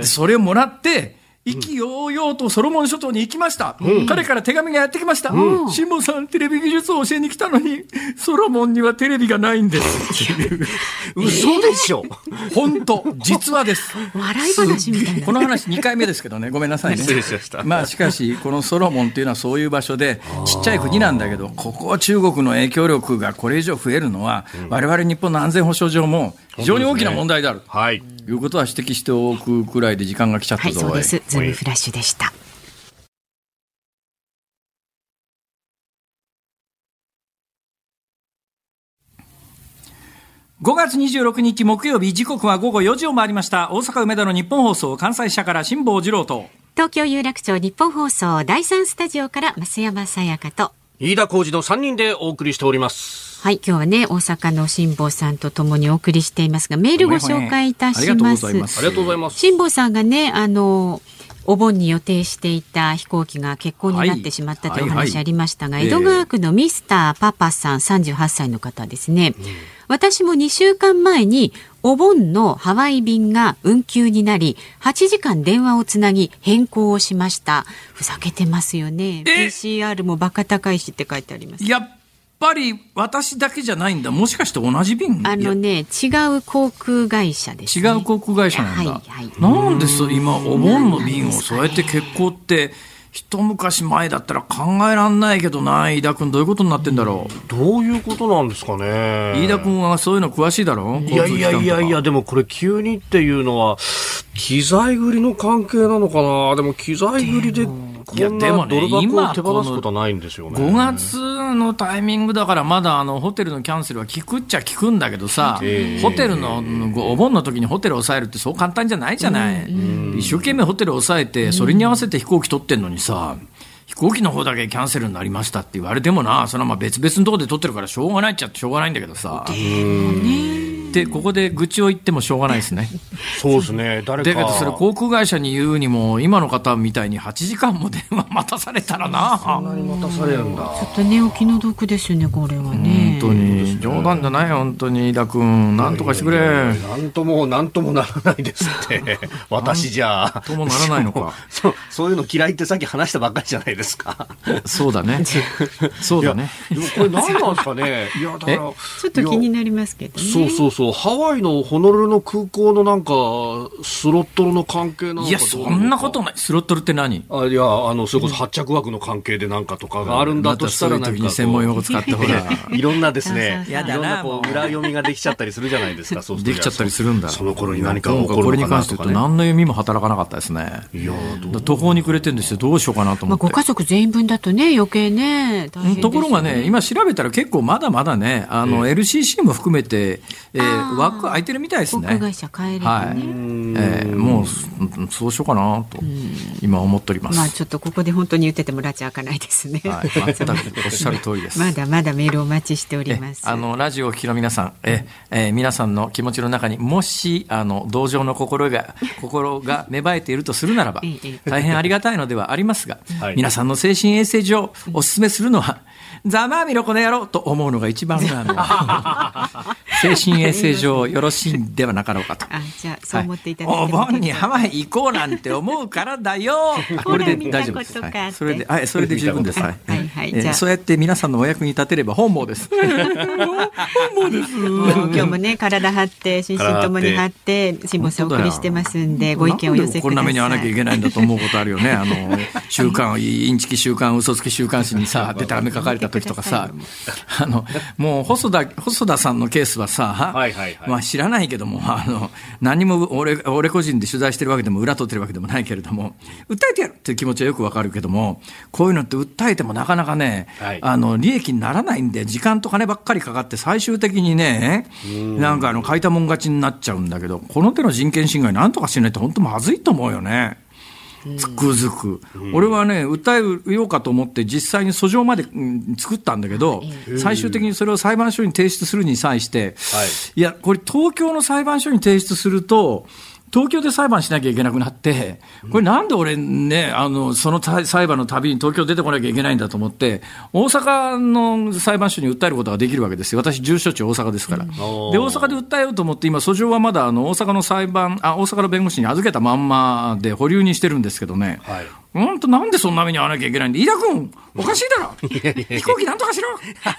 [0.04, 10.34] それをもらって、意気揚々とソロモン諸島に行きました、うん、彼から手紙がやってきました、うん、辛坊さん、テレビ技術を教えに来たのに、ソロモンにはテレビがないんです。
[11.16, 12.04] 嘘でしょ、
[12.54, 17.04] 本当、実はです、笑い話みたいな、この話、2回目ですけどね、ごめんなさいね、
[17.64, 27.62] まあしかし、このソロモンっていうのはそういう場所で、ちっちゃい国なんだけど、ここは中国の影響力がこれ以上増えるのは、われわれ日本の安全保障上も非常に大きな問題である。
[27.68, 31.32] はいいうことは指摘しておくくらいで時間が来ちゃったぞ、はい、そうです。
[31.32, 32.34] ズームフラッシュでした。
[40.62, 43.72] 5月26日木曜日時刻は午後4時を回りました。
[43.72, 46.46] 大阪梅田の日本放送関西社から辛坊治郎と。
[46.76, 50.72] 東京有楽町日本放送第三スタジオから増山さやかと。
[51.00, 58.46] 飯田浩二の3人でお送りしておりますはい、今日はね、大阪の辛坊さんとともにお送りしていますが、メールご紹介いたします。
[59.32, 61.02] 辛坊さんがね、あの、
[61.46, 69.46] お盆に予定していた飛行機が欠航になってしまったというお話ありましたが、江戸川区のミスターパパさん38歳の方ですね、うん、
[69.88, 71.52] 私も2週間前に
[71.82, 77.66] お盆のハワイ便が運休になり8時間電話をつなぎ変更をしました。
[77.94, 79.24] ふざけてますよね。
[79.26, 81.64] PCR もバカ高いしって書いてあります。
[81.64, 82.01] やっ
[82.42, 84.12] ぱり私だけじゃないんだ。
[84.12, 92.74] もしかして同じ便あのね違う航空会社です、ね、違う航空会社なんだ、はいはい、なんでそ今お盆の便をそうやって欠航って
[93.12, 97.50] 一昔前だったら考えられないけどな、飯田君、どういうことになってんだろう？
[97.50, 99.34] どういうことなんですかね。
[99.36, 103.78] 飯田君はそういうの詳しいだろいやいやいやいや、でもこれ急にっていうのは、
[104.34, 106.56] 機材繰りの関係なのかな？
[106.56, 107.68] でも機材繰りで
[108.06, 110.60] こんなドル箱を手放すことはないんですよね。
[110.60, 111.18] 5月
[111.56, 115.62] のタイミングだからまだあのホテルのキャンセルは聞くっちゃ聞くんだけどさ、
[116.02, 116.64] ホテルの
[116.96, 119.66] お盆の時にホテルを抑えるってそう簡単じゃないじゃない。
[120.18, 123.38] 一生懸命ホテルを抑えて、それに合わせて飛行機取ってんのにさ、
[123.86, 129.46] 飛行機の方だけキャンセルになりましたって言われてもな、それはまあ別々のところで取ってるからしょうがないっちゃってしょうがないんだけどさ。
[129.48, 130.71] で
[131.06, 132.90] ここで愚痴を言ってもしょうがないですね。
[133.42, 134.04] そうですね。
[134.06, 134.30] 誰か。
[134.30, 139.40] だけどそれ航空会社に言うにも今の方みたいに8時間も電話待たされたらな。
[139.44, 140.64] そんなに待たされるんだ。
[140.64, 143.20] ちょっと寝起きの毒ですよねこれはね。
[143.22, 146.40] 本当に冗談じゃない本当に飯田君なんとかしてくれ。
[146.40, 149.20] なんともなんともならないですって。
[149.50, 150.44] 私じゃ。
[150.46, 151.34] ともならないのか。
[151.50, 154.28] そうそういうの嫌いってさっき話したばっかりじゃないですか。
[154.66, 155.24] そうだね。
[156.02, 156.50] そうだね。
[156.70, 158.10] でもこれ何なんですかね。
[158.20, 158.74] いやだからちょ
[159.08, 160.28] っと気になりますけどね。
[160.32, 160.81] そうそうそう。
[160.82, 163.14] そうハワイのホノルルの空港のなんか
[163.84, 165.30] スロットルの関係なのか。
[165.30, 166.34] いやそんなことない。
[166.36, 167.24] スロットルって何？
[167.30, 172.44] あいやあのそれこそ発着枠の関係でなんかとかがあるんだとしたらなんか専門用語使ってほら。
[172.76, 173.64] いろんなですね。
[173.70, 177.30] いろんなこう裏読みができちゃったりするじゃないですかそうできちゃったりするんだ。
[177.30, 180.82] その頃に何か起こるのかなとか、ね、これに関して言うと何の読みも働かなかったですね。
[180.96, 181.14] いや
[181.64, 185.70] 途方に暮れてるんですよどうしようかなと思って、まあ、ご家族全員分だとね余計ねね。
[186.02, 190.22] ところがね今調べたら結構まだまだねあの、LCC も含めて、
[190.54, 192.02] えー、枠空いてるみたいですね。
[192.04, 193.06] 航空会社変えればね。
[193.06, 194.46] はい、えー、もう
[195.12, 196.00] そうしようかなと
[196.62, 197.38] 今思っております。
[197.38, 199.82] まあちょっとここで本当に言っててもらち開かないですね。
[199.86, 200.52] はい、全く
[200.86, 201.60] おっしゃる通りです。
[201.62, 203.42] まだまだメールお待ちしております。
[203.48, 211.02] あのラジオを聞きの皆さん、ええー、皆さんの気持ちの中にもしあの同情の心が 心が芽生えているとするならば、
[211.46, 215.80] 大変ありがたいのではありますが、はい、皆さんの精神衛生上お勧めするのは。
[216.26, 218.54] ざまあみろこの野郎と思うのが一番あの
[220.02, 222.46] 精神衛生上よろしいんではなかろうかと。
[222.50, 226.76] あじゃあそう思っていただいて、はい、お盆にハワイ行こうなんて思うからだよ。
[227.04, 228.00] これで大丈夫です。
[228.02, 229.60] はい、それではいそれで十分です。
[229.60, 232.70] はいはいはい、えー、そうやって皆さんのお役に立てれば本望です。
[232.74, 232.80] 本
[234.16, 234.52] 望です。
[234.58, 240.02] 今日もね体張って心身ともに張って辛抱さんお送りしてますんでご意見を寄せ。
[240.02, 241.92] こんな目に遭わなきゃいけないんだと思うことあるよね。
[241.94, 242.38] あの
[242.70, 246.70] 週刊インチキ週刊嘘つき週刊誌にさ でたらめ書かれた時とかさ、
[247.40, 247.66] あの
[247.98, 256.16] もう細田細田さんのケースはさ、はいはいはい、まあ知らないけどもあの何も俺俺個人で取材してるわけでも裏取ってるわけでもないけれども
[256.50, 264.88] 訴えてやるっていう気持ちはよくわかるけどもこういうのって訴えてもなかなかね、はい、あの利益にならないんで時間と金ばっかりかかって最終的にね
[265.38, 270.58] なんかあの書いたもん勝ちになっちゃうんだけどこの手の人権侵害なんとかしないと本当まずいと思うよね。
[271.38, 275.44] つくづく、うん、俺はね、訴えようかと思って、実際に訴状まで、
[275.98, 276.84] 作ったんだけど、
[277.18, 283.06] 最終的にそれを裁判所に提出するに際して、はい、いや、これ、東京の裁判所に提出すると、
[283.54, 285.40] 東京で裁判しなきゃいけなくなって、
[285.72, 290.22] これなんで俺ね、あの、その裁判のたびに東京出てこなきゃいけないんだと思って、
[290.54, 293.40] 大阪の裁判所に訴えることができるわけですよ。
[293.40, 294.66] 私、住所地大阪ですから。
[294.66, 301.60] で、大阪で訴えようと思って、今、訴状はまだ、あの、大阪の裁判、あ、大阪の弁護士に預けたまんまで保留にしてるんですけどね。
[301.64, 306.50] はい本当なんでそんな目に遭わなきゃいけないんで、飯田君、おかしいだろ 飛行機なんとかしろ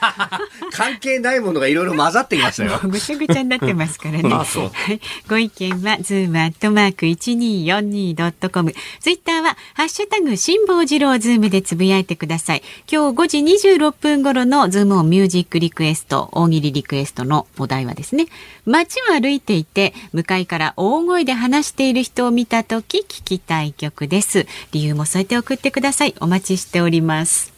[0.72, 2.80] 関係ないものがいろいろ混ざってきましたよ。
[2.84, 4.28] ぐちゃぐちゃになってますからね。
[4.32, 8.74] あそうはい、ご意見は、ズームアットマーク 1242.com。
[9.00, 12.62] ツイッターは、ハッシュタグ、辛坊治郎ズームでつぶやいてください。
[12.90, 18.28] 今日5時26分頃のズームオンミュージックリクエスト、大喜利リクエストのお題はですね、
[18.66, 24.46] 街を歩いていて、向かいから大声で話している人を見たとき聞きたい曲です。
[24.72, 26.14] 理由も添えて送ってください。
[26.20, 27.52] お待ちしております。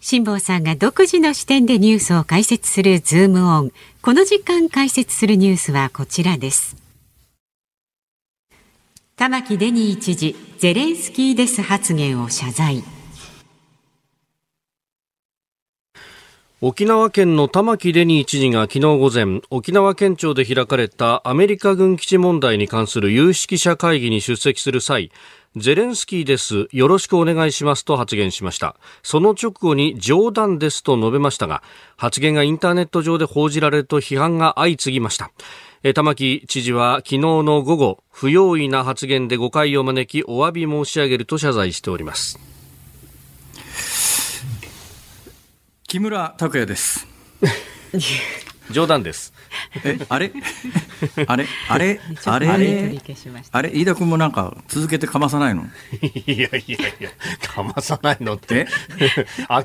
[0.00, 3.72] 辛坊さんが独自の視点でニュースを解説するズームオン。
[4.00, 6.76] この時間解説するニュースはこちらです。
[9.16, 12.97] 玉城デニー知事、ゼレンスキーです発言を謝罪。
[16.60, 25.12] 沖縄県の玉城デニー知事が昨日午前、沖縄県庁で開かれたアメリカ軍基地問題に関する有識者会議に出席する際、
[25.54, 26.66] ゼレンスキーです。
[26.72, 28.74] よろしくお願いしますと発言しました。
[29.04, 31.62] その直後に冗談ですと述べましたが、
[31.96, 35.30] 発言がインターネット上で報じられると批判が相次ぎました。
[35.94, 42.57] 玉城知事は昨日の午後、不用意な発言で誤解を招き、お詫び申し上げると謝罪しております。
[45.90, 47.06] 木村拓哉です。
[48.70, 49.32] 冗談です。
[49.84, 50.32] え、 あれ？
[51.26, 51.46] あれ？
[51.68, 52.00] あれ？
[52.24, 52.48] あれ？
[53.52, 53.70] あれ？
[53.72, 55.64] 飯田君もなんか続けてかまさないの？
[56.02, 56.62] いやいやい
[57.00, 57.10] や、
[57.46, 58.66] かまさないのって。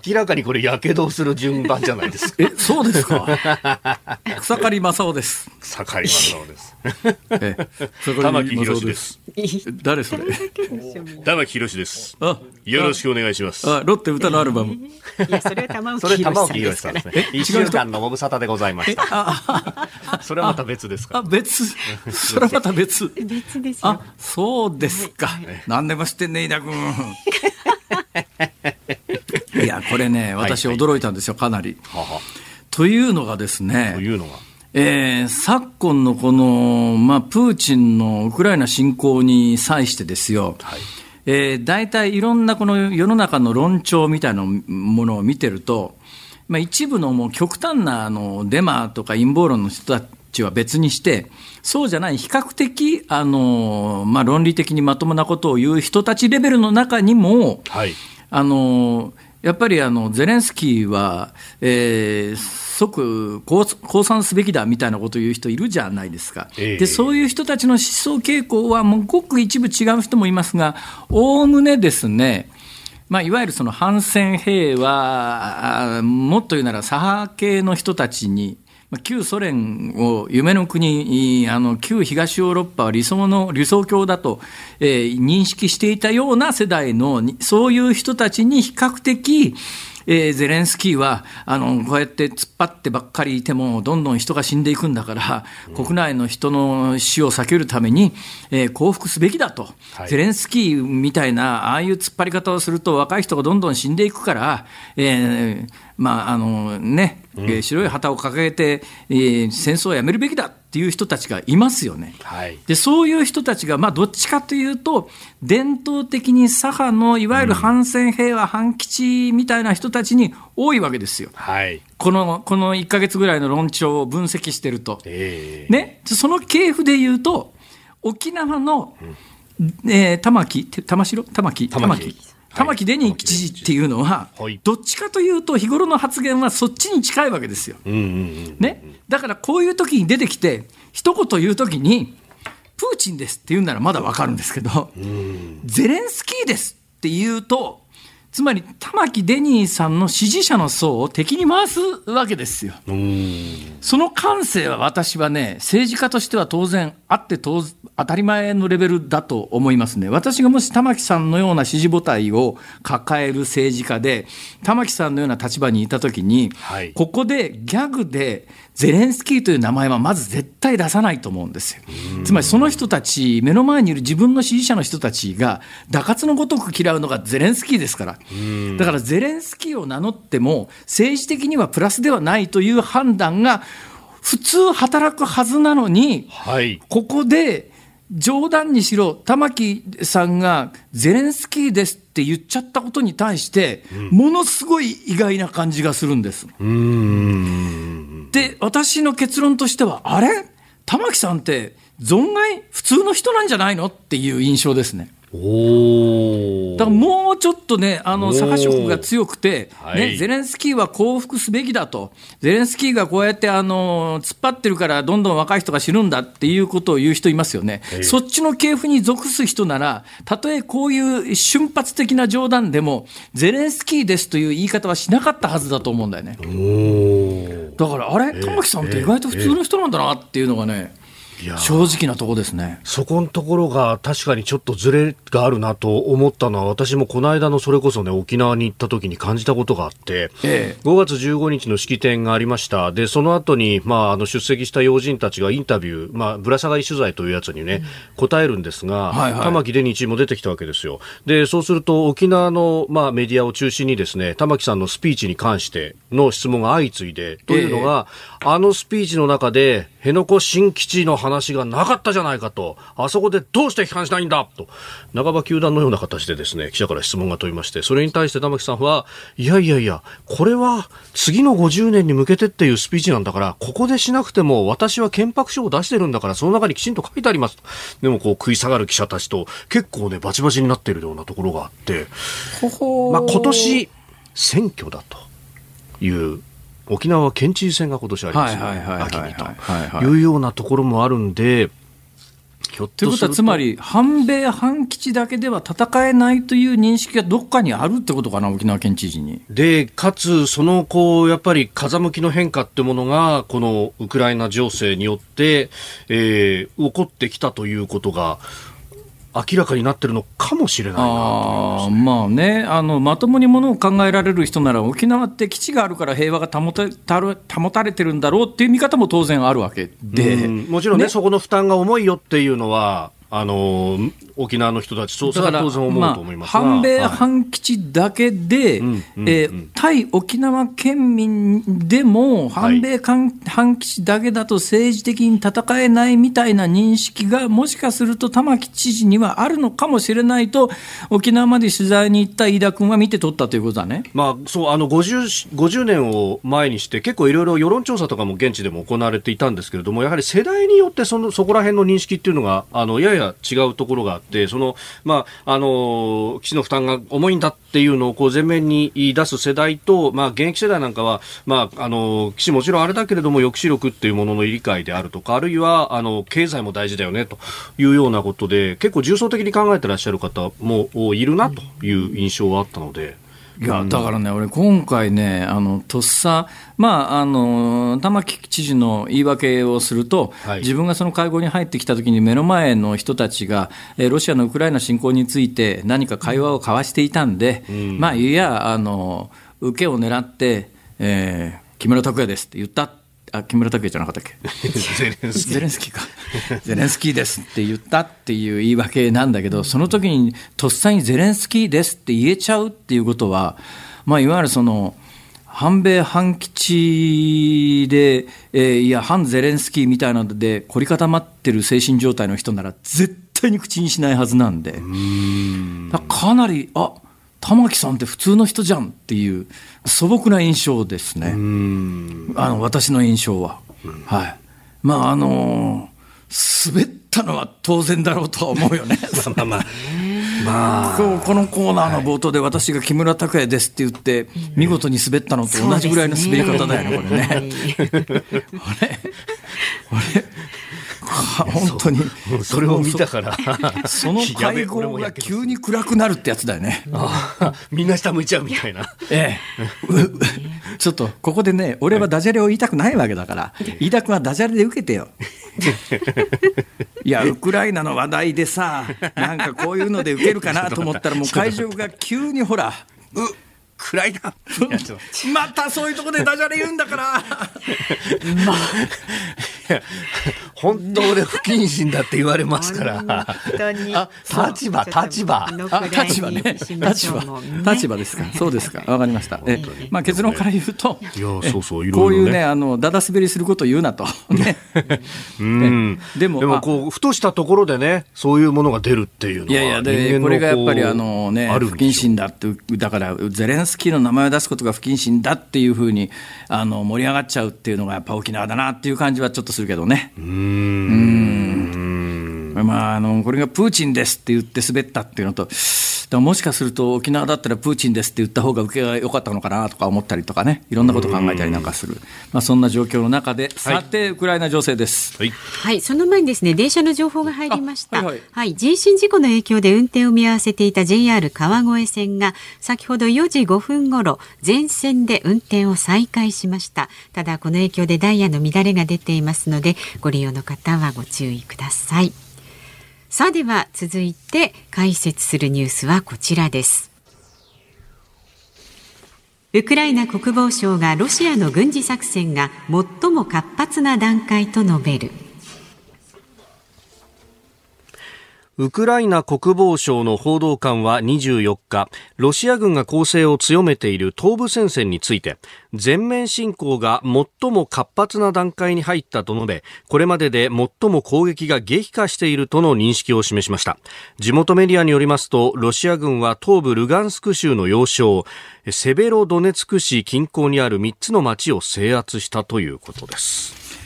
[0.05, 2.43] 明らかにこれやけどする順番じゃないですか。
[2.43, 3.27] え、そうですか？
[4.39, 5.49] 草刈正雄です。
[5.59, 6.75] 草刈正雄です。
[7.31, 7.55] え、
[8.21, 9.19] 玉木宏です。
[9.81, 10.23] 誰それ？
[11.23, 12.17] 玉木宏です。
[12.19, 13.69] あよろしくお願いします。
[13.69, 14.73] あ、ロッテ歌のアルバム。
[14.73, 14.79] い
[15.29, 17.29] や、それは玉置宏さんですね。
[17.33, 19.03] 一週間のご無沙汰でございました。
[20.21, 21.19] それはまた別ですか？
[21.19, 21.63] あ、別。
[22.11, 23.11] それはまた別。
[23.25, 25.29] 別ですあ、そうですか。
[25.67, 26.73] 何でも知ってんね、井田君。
[29.63, 31.77] いや、これね、私驚いたんですよ、かなり。
[32.71, 33.91] というのがですね。
[33.95, 34.31] というのが。
[34.75, 40.79] えー、昨今のこの、まあ、プーチンのウクライナ侵攻に際してですよ、はい
[41.27, 45.95] えー、大体いろんなこの世の中の論調みたいなものを見てると、
[46.47, 51.29] まあ、一部のもう極端なあのデマとか陰謀論の人たちは別にして、
[51.61, 57.93] そうじゃない比較的あの、まあ、論理的にまともなことを言う人たちレベルの中にも、はい、
[58.29, 70.75] あのやっぱりあのゼレンスキーは、えー、即降参すべきだみたいなことを言う人いるじゃないですか、えー、でそういう人たちの思想傾向は、もうごく一部違う人もいますが、
[71.09, 72.49] おおむねですね、
[73.13, 78.57] まあ、いわゆるその反戦兵は、もっと言うなら左派系の人たちに、
[79.03, 84.39] 旧ソ連を夢の国、あの旧東ヨーロッパは理想の理想郷だと、
[84.79, 89.53] えー、認識していたような世代の、そういう人たちに比較的、
[90.05, 98.13] えー、ゼレンスキーはあのこうやって突っ張ってばっかりいてもどんどん人が死んでいくんだから、国内の人の死を避けるために、
[98.51, 112.15] えー、降伏すべきだと、はい、ゼレンスキーみたいなああいう突っ張り方をすると若い人がどんどん死んでいくから、えー、まああのね、うん、白い旗を掲げて、えー、戦争をやめるべきだっていう人たちがいますよね。
[112.23, 115.07] はい、でそういう人たちが、まあ、どっちかというと
[115.43, 121.29] 伝統的に左派のいわゆる反戦平和、反基地みたいな人たちに多いわけですよ。
[121.35, 124.97] はい、このこの1か月ぐらいの論調を分析してると。
[125.05, 127.53] えー、ね、その系譜で言うと
[128.01, 131.23] 沖縄の、うん、えー、玉城玉城？
[131.23, 131.69] 玉城。
[131.69, 134.29] 玉城玉城デニー知事っていうのは、
[134.63, 137.77] どっちかというと、日頃の発言はそっちに近いわけですよ。
[137.85, 142.15] ね、だからこういう時に出てきて、一言言う時に、
[142.77, 144.91] プーチンですって言うならまだ分かるんですけど、
[145.65, 147.82] ゼレンスキーですって言うと、
[148.33, 152.73] つまり玉城デニーさんの支持者の層を敵に回すわけですよ。
[153.79, 157.63] その感性は私はね、政治家としては当然あって当
[158.05, 160.09] たり前のレベルだと思いますね。
[160.09, 164.25] 私がもし玉城さんのような支持母体を抱える政治家で、
[164.63, 171.83] 玉城さんのような立場にいたときに、はい、ここでギャグでゼレンスキーという名前はまず絶対出さないと思うんですよ。
[172.23, 178.17] つまりその人たち、目の前にいる自分の支持者の人たちが、打活のごとく嫌うのがゼレンスキーですから。
[178.77, 183.63] だからゼレンスキーを名乗っても、政治的にはプラスではないという判断が、
[184.21, 187.71] 普通働くはずなのに、はい、ここで
[188.11, 196.47] 冗談にしろ、玉木さんがゼレンスキーですって言っちゃったことに対して、ものすごい意外な感じがするんです。
[198.31, 200.45] で、私の結論としては、あれ？
[200.85, 202.63] 玉木さんって存外？
[202.71, 203.87] 普通の人なんじゃないの？
[203.87, 205.09] っていう印象ですね。
[205.33, 205.39] だ
[206.85, 226.37] からもうちょっとね、あの左派色が強くて、ね、ゼレンスキーは降伏すべきだと、ゼレンスキーがこうやってあの突っ張ってるから、どんどん若い人が死ぬんだっていうことを言う人いますよね、そっちの系譜に属す人なら、たとえこういう瞬発的な冗談でも、ゼレンスキーですという言い方はしなかったはずだと思うんだよね。
[227.75, 230.93] だから、あれ、玉木さんって意外と普通の人なんだなっていうのがね。
[231.57, 232.79] 正直なとこですね。
[232.83, 242.91] そこのところが確かにちょっとずれがあるなと思ったのは、私もこの間のそれこそね、沖縄に行った時に感じたことがあって、ええ、5月15日の式典がありました。
[242.91, 250.99] で、その後に、まあ、あの、出席した要人たちがインタビュー、まあ、ぶら下がり取材というやつにね、うん、答えるんですが、はいはい、玉城デニー知も出てきたわけですよ。
[251.25, 258.13] で、そうすると、沖縄の、まあ、メディアを中心にですね、玉城さんのスピーチに関しての質問が相次いで、というのが、え、
[258.45, 264.47] あのスピーチの中で、辺野古新基地の話がなかったじゃないかと、あそこでどうして批判しないんだ？
[264.57, 264.67] と、
[265.13, 269.05] 半ば球団のような形でですね、記者から質問が飛びまして、それに対して玉木さんは、
[269.37, 277.57] いやいやいや、これは次の50年に向けてっていうスピーチなんだから、ここでしなくても私は憲白書を出してるんだから、その中にきちんと書いてあります。
[277.57, 277.63] と。
[278.01, 282.07] でもこう食い下がる記者たちと結構ね、バチバチになっているようなところがあって、
[283.11, 283.89] まあ今年
[284.35, 285.17] 選挙だと
[286.03, 286.41] いう
[286.93, 288.57] 沖縄は県知事選が今年あります
[289.03, 290.05] 秋にと。
[290.05, 291.69] いうようなところもあるんで、
[292.73, 299.41] ひょっということは、つまり、反米、反基地だけでは戦えないという認識がどっかにあるってことかな、沖縄県知事に。
[299.47, 305.69] で、かつ、その、こう、やっぱり風向きの変化ってものが、このウクライナ情勢によって、
[306.09, 308.39] えー、起こってきたということが、
[309.35, 311.07] 明らかになってるのかもしれないな
[311.85, 316.87] あまあねあの、まともにものを考えられる人なら、沖縄って基地があるから平和が保た
[317.53, 323.97] 保たれてるんだろうっていう見方も当然あるわけで、もちろんね、ね、そこの負担が重いよっていうのは、あの
[324.35, 328.79] 沖縄の人たち、そう当然思うと思います、まあ、反米、反基地だけで、
[329.73, 340.69] 対沖縄県民でも、反米、反基地だけだと政治的に戦えないみたいな認識が、もしかすると玉城知事にはあるのかもしれないと、
[341.09, 367.37] 沖縄まで取材に行った飯田君は見て取ったということだね、まあ、そうあの 50, 50年を前にして、結構いろいろ世論調査とかも現地でも行われていたんですけれども、やはり世代によってそのそこら辺の認識っていうのが、あのややや違うところがあって、その、まあ、あの、基地の負担が重いんだっていうのをこう前面に出す世代と、まあ、現役世代なんかは、まあ、あの、基地もちろんあれだけれども抑止力っていうものの理解であるとか、あるいは、あの、経済も大事だよねと
[367.77, 373.22] いうようなことで、結構重層的に考えてらっしゃる方もいるなという印象はあったので。
[373.61, 376.47] いやだからね、俺、今回ね、あのとっさ、
[376.77, 389.29] まあ、あの玉城知事の言い訳をすると、はい、自分がその会合に入ってきたときに、目の前の人たちが、えロシアのウクライナ侵攻について、何か会話を交わしていたんで、うん、まあ、いや、あの
[389.61, 392.89] 受けを狙って、えー、木村拓哉ですって言った
[393.33, 394.69] あ木村拓哉じゃなかったっけ？
[394.69, 395.53] ゼレンスキー。
[395.53, 396.01] ゼレンスキーか。
[396.63, 403.57] ゼレンスキーですって言ったっていう言い訳なんだけどその時にとっさにゼレンスキーですって言えちゃうっていうことは、
[404.05, 404.95] まあ、いわゆるその
[405.45, 414.81] 反米反基地で、えー、いや反ゼレンスキーみたいなので凝り固まってる精神状態の人なら絶対に口にしないはずなんで。
[416.07, 416.93] かなりあ
[417.43, 419.47] 玉木さんって普通の人じゃんっていう
[419.85, 421.35] 素朴な印象ですね、あ
[422.49, 423.59] の私の印象は。
[424.05, 424.39] はい、
[424.81, 428.97] まああのー、滑ったのは当然だろうとは思うよね。
[429.35, 429.65] まあまあ。
[430.43, 434.27] まあ、今日このコーナーの冒頭で私が木村拓哉ですって言って、
[434.57, 438.23] 見事に滑ったのと同じぐらいの滑り方だよね、これね。
[439.91, 441.99] あれ本当に
[442.43, 443.37] それを見たから。
[443.87, 446.83] その会 合が急に暗くなるってやつだよね。
[447.71, 448.93] みんな下向いちゃうみたいな。
[449.09, 450.77] ええ。
[450.77, 455.09] ちょっとここでね俺はダジャレを言いたくないわけだから飯田君はダジャレで受けてよ。
[457.03, 462.73] いやウクライナの話題でさなんかこういうので受けるかなと思ったらもう会場が急にほら
[463.13, 463.19] う
[463.77, 464.33] 暗いな。
[465.33, 467.03] またそういうとこでダジャレ言うんだから。
[468.45, 468.57] まあ
[470.55, 473.27] 本当俺不謹慎だって言われますから。
[474.49, 475.49] 立場、立場。
[476.05, 476.41] 立場ね。
[476.59, 476.75] 立
[477.11, 477.21] 場。
[477.73, 478.25] 立場ですか？
[478.37, 478.83] そうですか。
[478.87, 479.39] わかりました。
[479.45, 484.05] え、まあ結論から言うと、いや、そうそう、こういうね、あの、だだ滑りすることを言うなと。
[486.17, 489.51] でも、でもこう、ふとしたところでね、そういうものが出るっていうのは。
[489.51, 492.47] いやいや、で、これがやっぱりあのね、不謹慎だって、
[492.77, 496.09] だから、ゼレンスキーの名前を出すことが不謹慎だっていうふうに、
[496.49, 500.13] あの、盛り上がっちゃうっていうのがやっぱ沖縄だなっていう感じはちょっとするけどね。
[500.17, 501.73] うん。
[502.55, 505.47] まあ、あのこれがプーチンですって言って滑ったっていうのと、
[506.13, 511.95] らもしかすると沖縄だったらプーチンですって言った方が受けが良かったのかなとか思ったりとかね、いろんなこと考えたりなんかする、
[512.31, 515.17] まあ、そんな状況の中で、さて、ウクライナ情勢です。
[515.17, 517.97] はい、はい、その前にですね、電車の情報が入りました。
[517.97, 526.89] はい、はいはい、人身事故の影響で運転を見合わせていた JR 川越線が、先ほど4時5分ごろ、全線で運転を再開しました。
[527.13, 532.22] ただ、この影響でダイヤの乱れが出ていますので、ご利用の方はご注意ください。
[533.15, 536.89] さあでは続いて解説するニュースはこちらです。
[539.53, 542.49] ウクライナ国防省がロシアの軍事作戦が
[543.01, 545.11] 最も活発な段階と述べる。
[548.63, 555.37] ウクライナ国防省の報道官は24日、ロシア軍が攻勢を強めている東部戦線について、
[555.73, 563.77] 全面侵攻が最も活発な段階に入ったと述べ、これまでで最も攻撃が激化しているとの認識を示しました。
[564.17, 568.23] 地元メディアによりますと、ロシア軍は東部ルガンスク州の要衝、
[568.71, 573.82] セベロドネツク市近郊にある3つの町を制圧したということです。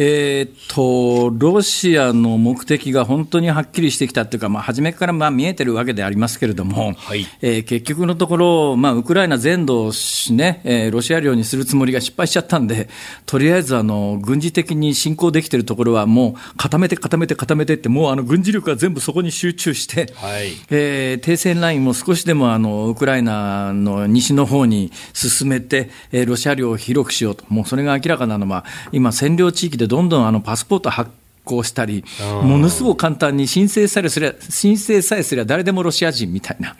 [0.00, 9.92] えー、とロシアの目的が本当にはっきりしてきたというか、まあ、初めからまあ見えてるわけでありますけれども、はい、えー、結局のところ、まあ、ウクライナ全土を、
[10.30, 12.88] ねえー、ロシア領にするつもりが失敗しちゃったんで、
[13.26, 31.10] とりあえずあの軍事的に侵攻できてるところは、もう固めて固めて固めてって、もうあの軍事力が全部そこに集中して、はい、えー、停戦ラインも少しでもあのウクライナの西の方に進めて、えー、ロシア領を広くしようと、もうそれが明らかなのは、今、占領地域でどんどんあのパスポート発
[31.44, 32.04] 行したり、
[32.42, 36.76] ものすごく簡単に申請さえすれば、申請さえすれば誰でもロシア人みたいな。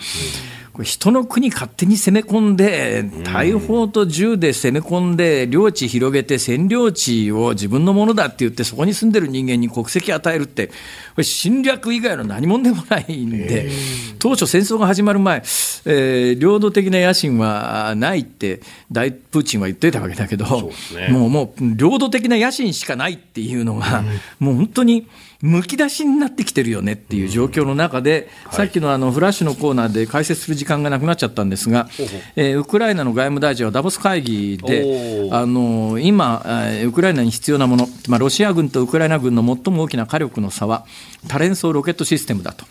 [0.85, 10.73] 人の国勝手に攻め込んで、大砲と銃で攻め込んで、領地広げて、占領地を自分のものだって言って、そこに住んでる人間に国籍与えるって、こ
[11.19, 13.71] れ侵略以外の何者でもないんで、
[14.19, 18.61] 当初戦争が始まる前、えー、領土的な野心はないって、
[18.93, 24.05] 大プーチンは言ってたわけだけど、ね、もうもう領土的な野心しかないっていうのが、
[24.39, 25.09] もう本当に。
[25.41, 31.89] むき出しになってきてるよねっていう状況の中で、うん、さっきのあのフラッシュのコーナーで解説する時間がなくなっちゃったんですが、
[32.35, 36.45] えー、ウクライナの外務大臣はダボス会議で、あの今、
[36.85, 40.85] ウクライナに必要なもの、まあ、ロシア軍とウクライナ軍の最も大きな火力の差は、
[41.29, 42.65] 多連装ロケットシステムだと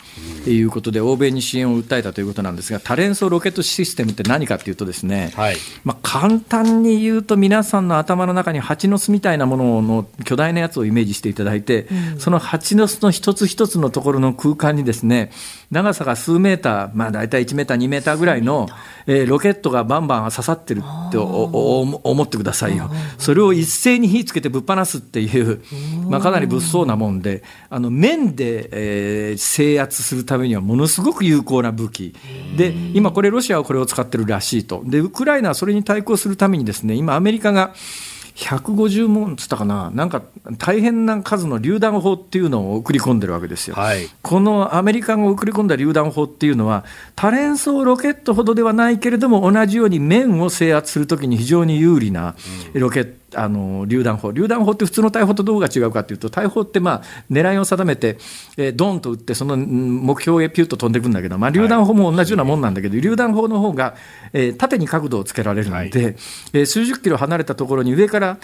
[0.50, 15.30] いうことで、欧米に支援を訴えたということなんですが、多連装ロケットシステムって何かというとですね、はい、まあ、簡単に言うと、皆さんの頭の中に蜂の巣みたいなものの巨大なやつをイメージしていただいて、うん、その蜂の巣の一つ一つのところの空間にですね、
[15.70, 18.68] 長さが数メーター、まあ、大体1メーター、2メーターぐらいの、
[19.06, 22.90] えー、ロケットがバンバン刺さってるって思ってくださいよ。
[23.18, 25.60] それを一斉に火つけてぶっ放すっていう、
[26.08, 32.14] まあ、かなり物騒なもんで、あの面で、えー、制圧するためにはものすごく有効な武器。
[32.56, 34.82] で、今これロシアはこれを使ってるらしいと。
[34.86, 37.74] で、ウクライナはそれに対抗するためにですね、今アメリカが、
[38.38, 40.22] 150問つったかな、なんか
[40.58, 43.74] 大変な数の榴弾砲っていうのを送り込んでるわけですよ。
[43.74, 46.84] はい、このアメリカが送り込んだ榴弾砲っていうのは、
[47.16, 52.36] 多連装ロケットほどではないけれども、同じように面を制圧するときに非常に有利な
[52.74, 53.17] ロケット。
[53.34, 58.18] あの榴弾砲、榴弾砲って普通の大砲とどうが違うかというと、大砲ってまあ狙いを定めて、
[58.56, 63.96] えー、ドンと撃って、その目標へピュッと飛んでいくんだけど、まあ、榴弾砲も同じようなもんなんだけど、はい、榴弾砲の方が、
[64.32, 68.38] えー、縦に角度をつけられるので、はい、えー、数十キロ離れたところに上から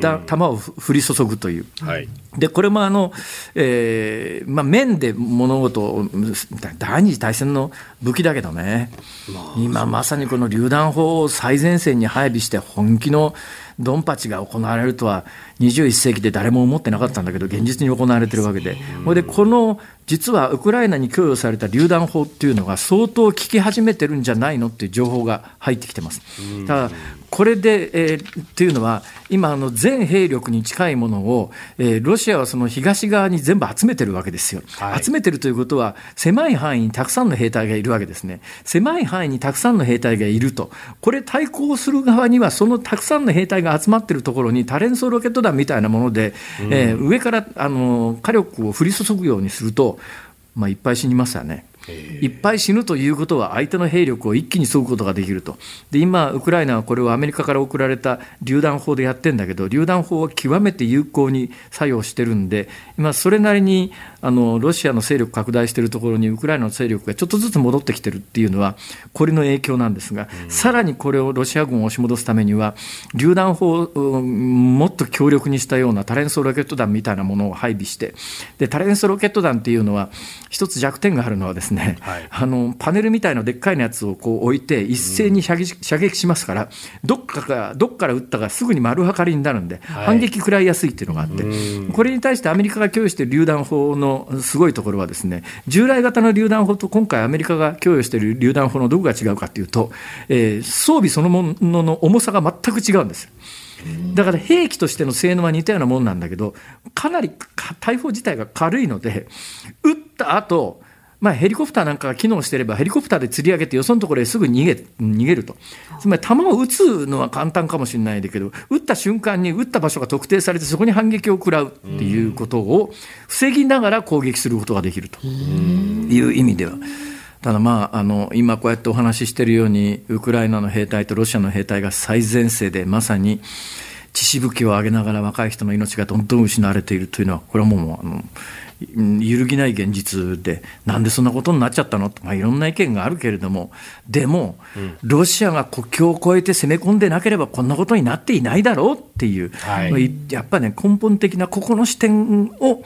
[0.00, 1.66] だ弾を降り注ぐという。
[1.80, 3.12] はい、でこれもあの、
[3.54, 6.08] えーまあ、面で物事を
[6.78, 7.70] 第二次大戦の
[8.02, 8.90] 武器だけどね、
[9.32, 13.34] まあ、今まさにこの榴弾砲を最前線に配備して本気の
[13.78, 15.24] ドンパチが行われるとは
[15.60, 26.20] 21世紀で誰も思ってなかったんだけど現実に行われてるわけで、これでこの実はウクライナに供与された榴弾砲っていうのが相当効き始めてるんじゃないのっていう情報が入ってきてます。
[26.66, 26.90] だから
[27.34, 49.93] これで、えー、っていうのは、今、あの全兵力に近いものを、えー、ロシアはその東側に全部集めてるわけですよ、はい、集めてるということは、狭い範囲にたくさんの兵隊がいるわけですね、狭い範囲にたくさんの兵隊がいると、これ、対抗する側には、そのたくさんの兵隊が集まってるところに、多連装ロケット弾みたいなもので、うん、えー、上からあの火力を降り注ぐようにすると、
[50.54, 51.66] まあ、いっぱい死にますよね。
[52.20, 55.58] いっぱい死ぬということは相手の兵力を一気に削ぐことができると
[55.90, 62.68] で今、ウクライナはこれをアメリカから送られた榴弾砲でやってるんだけど榴弾砲は極めて有効に作用してるんで
[62.98, 63.92] 今、それなりに
[64.24, 68.76] あのロシアの勢力拡大しているところにウクライナの勢力がちょっとずつ戻ってきてるっていうのは
[69.12, 72.74] これの影響なんですが、うん、さらにこれをロシア軍を押し戻すためには
[73.14, 78.14] 榴弾砲をもっと強力にしたような多連装ロケット弾みたいなものを配備して
[78.58, 80.10] で多連装ロケット弾っていうのは
[80.48, 86.68] 一つ弱点があるのはですねね、はい、あのパネルみたいなでっかいやつをこう置いて一斉に射撃,、射撃しますから
[87.04, 91.44] どっかかどっから撃ったかすぐに丸測りになるんで、はい、反撃食らいやすいっていうのがあって
[91.92, 99.90] これに対してアメリカが供与している榴弾砲のすごいところはですね従来型の榴弾砲と今回アメリカが供与している榴弾砲のどこが違うかというと、
[100.28, 103.28] えー、装備そのものの重さが全く違うんです。
[104.14, 106.54] だから兵器としての性能は似たようなもんなんだけど、
[106.94, 107.30] かなり
[107.80, 109.26] 大砲自体が軽いので、
[109.82, 110.80] 撃った後
[111.24, 115.56] まあヘリコプターなんかが機能していれば、ヘリコプターで釣り上げて、よそのところへすぐ逃げ逃げると、
[115.98, 122.92] つまり弾を撃つのは簡単かもしれないけど、撃った瞬間に撃った場所が特定されて、そこに反撃を食らうっていうことを
[123.26, 125.18] 防ぎながら攻撃することができると。
[125.26, 126.74] いう意味では。
[127.40, 133.40] ただまあ、あの今こうやってお話ししているようにウクライナの兵隊とロシアの兵隊が最前線でまさに
[134.14, 138.24] 血しぶきを上げながら若い人の命がどんどん失われているというのはこれはもうあの
[138.80, 142.10] 揺るぎない現実でなんでそんなことになっちゃったの？
[142.10, 143.70] と、まあ、いろんな意見があるけれども。
[144.08, 144.56] でも、
[145.02, 152.82] ロシアが国境を越えて攻め込んでなければこんなことになっていないだろうっていう、はい、やっぱね根本的なここの視点を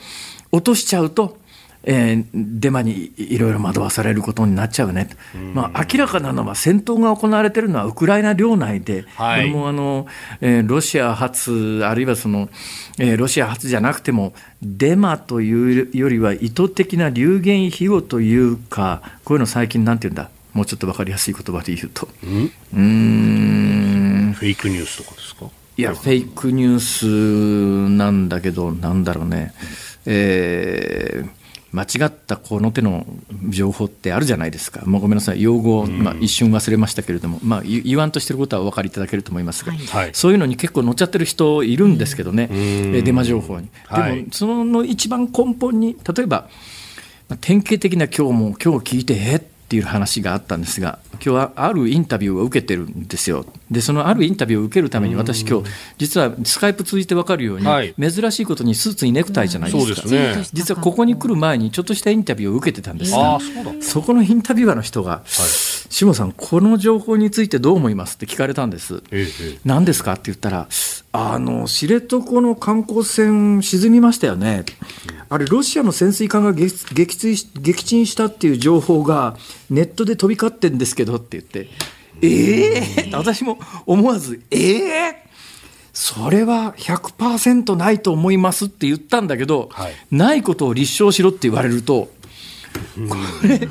[0.51, 1.37] 落としちゃうと
[1.83, 5.09] えー、デマにいろいろ惑わされることになっちゃうね、
[5.53, 10.05] まあ、明らかなのは戦闘が行われているのはウクライナ領内で、はい、これもあの、
[10.41, 12.49] えー、ロシア発、あるいはその、
[12.97, 22.09] えー、ロシア発じゃなくても、デマというよりは意図的な流言飛語というか、こういうの最近なんて言うんだ、もうちょっと分かりやすい言葉で言うと。
[22.23, 22.27] う
[22.81, 24.33] ん？
[24.33, 25.45] フェイクニュースとかですか？
[25.77, 26.79] いや、フェイクニュー
[27.87, 29.53] スなんだけど、なんだろうね。
[30.05, 31.38] えー
[31.71, 33.05] 間違ったこの手の
[33.49, 42.47] 情報ってあるじゃないですか、もうごめんなさい、用語、まあ、一瞬忘れましたけれども、まあ、言わんとしていることはお分かりいただけると思いますが、はい、そういうのに結構乗っちゃってる人いるんですけどね、
[43.03, 43.69] デマ情報に。
[43.91, 46.49] でも、その一番根本に、例えば、
[47.41, 53.45] 典型的な今日も、今日聞いて、えっっていう話があったんですが、今日はあるインタビューを受けてるんですよ。
[53.69, 63.37] で、そのあるインタビューを受けるために、私、今日実はスカイプ通じて分かるように、はい、珍しいことにスーツにネクタイじゃないですか、ね、実はここに来る前に、ちょっとしたインタビューを受けてたんですが、
[63.81, 69.03] そこのインタビュアーの人が、はい、下さん、この情報についてどう思いますって聞かれたんです。
[69.11, 70.67] ええ、何ですかって言ったら、
[71.11, 74.65] あの知床の観光船、沈みましたよね。
[75.29, 79.37] あれ、ロシアの潜水艦が撃墜撃沈したっていう情報が
[79.69, 81.69] ネットで飛び交ってんですけどって言って、
[82.21, 85.29] ええー、私も思わず、ええー？
[85.93, 92.09] それは100%ないと思いますって言ったんだけど、はい、ないことを立証しろって言われると、
[93.07, 93.67] これ、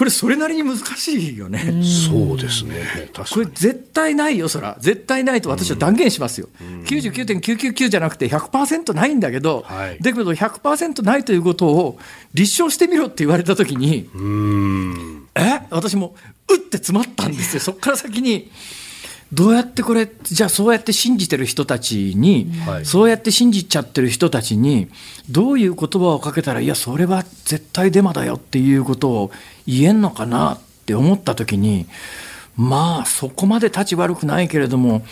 [0.00, 1.82] これそれなりに難しいよね。
[1.84, 2.86] そうですね。
[3.14, 4.78] これ絶対ないよ、そら。
[4.80, 6.48] 絶対ないと私は断言しますよ。
[6.58, 11.98] うん、99.999じゃなくて100%ないんだけど、はい、だけど100%ないということを
[12.32, 14.08] 立証してみろって言われたときに、
[15.34, 15.60] え？
[15.68, 16.14] 私も
[16.48, 17.60] うって詰まったんですよ。
[17.60, 18.50] そこから先に。
[19.32, 24.88] どうやってこれ、じゃあそうやって信じてる人たちに、はい、そうやって信じちゃってる人たちに、
[25.28, 29.30] どういう言葉をかけたら、いや、それは絶対デマだよっていうことを
[29.70, 31.86] 言えんのかなって思った時に、
[32.56, 35.02] まあそこまで立ち悪くないけれども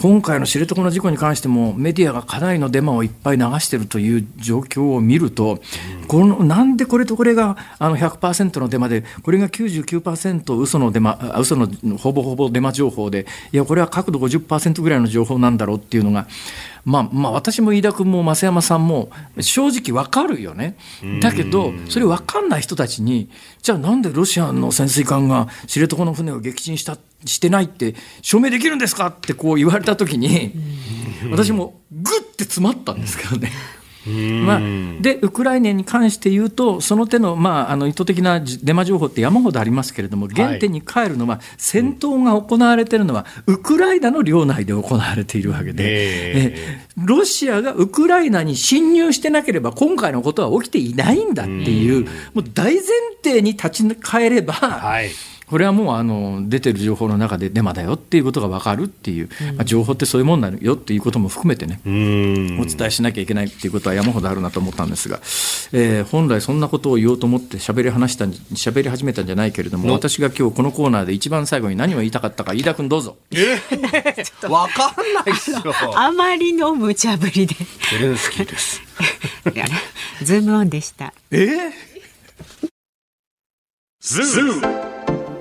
[0.00, 5.60] 今回の知床の事故に関してもメディアがかなりのデマをいっぱい流しているという状況を見ると、
[6.08, 16.26] このなんでこれとこれがあの100%のデマでこれが99%嘘のデマ嘘のほぼほぼデマ情報でいやこれは角度50%ぐらいの情報なんだろうっていうのが
[16.84, 19.10] まあ、まあ、私も飯田君も増山さんも
[19.40, 20.76] 正直わかるよね。
[21.20, 23.30] だけど、それ分かんない人たちに、
[23.62, 30.52] じゃあなんでロシアの潜水艦が知床の船を撃沈したしてないって証明できるんですかってこう言われた時に、
[31.30, 33.50] 私もぐって詰まったんですけどね。
[34.10, 34.60] まあ、
[35.00, 52.82] でウクライナに関して言うと、その手の,、まあ、あの意図的なデマ情報って山ほどありますけれども、原点に帰るのは、戦闘が行われているのは、ウクライナの領内で行われているわけで、えー、ロシアがウクライナに侵入してなければ、今回のことは起きていないんだっていう、もう大前
[53.22, 55.10] 提に立ち返れば、はい
[55.46, 65.16] これはもうあの出てる情報の中でデマだよっていうことが分かるっていう、まあ、情報ってそういうもんなのよっていうことも含めてね、お伝えしなきゃいけないっていうことは山ほどあるなと思ったんですが、
[65.72, 73.16] えー、本来そんなことを言おうと思って喋り話した喋り始めたんじゃないけれども、私が今日このコーナーで一番最後に何を言いたかったか、飯田君どうぞ。
[73.30, 73.36] え？
[73.36, 75.62] ー、 わかんないっすよ。
[75.94, 77.54] あまりの無茶ぶりで。
[77.90, 78.80] ゼレンスキーです。
[80.22, 81.12] ズームオンでした。
[81.30, 81.36] え？
[81.36, 81.70] ー、
[84.00, 85.03] ズーム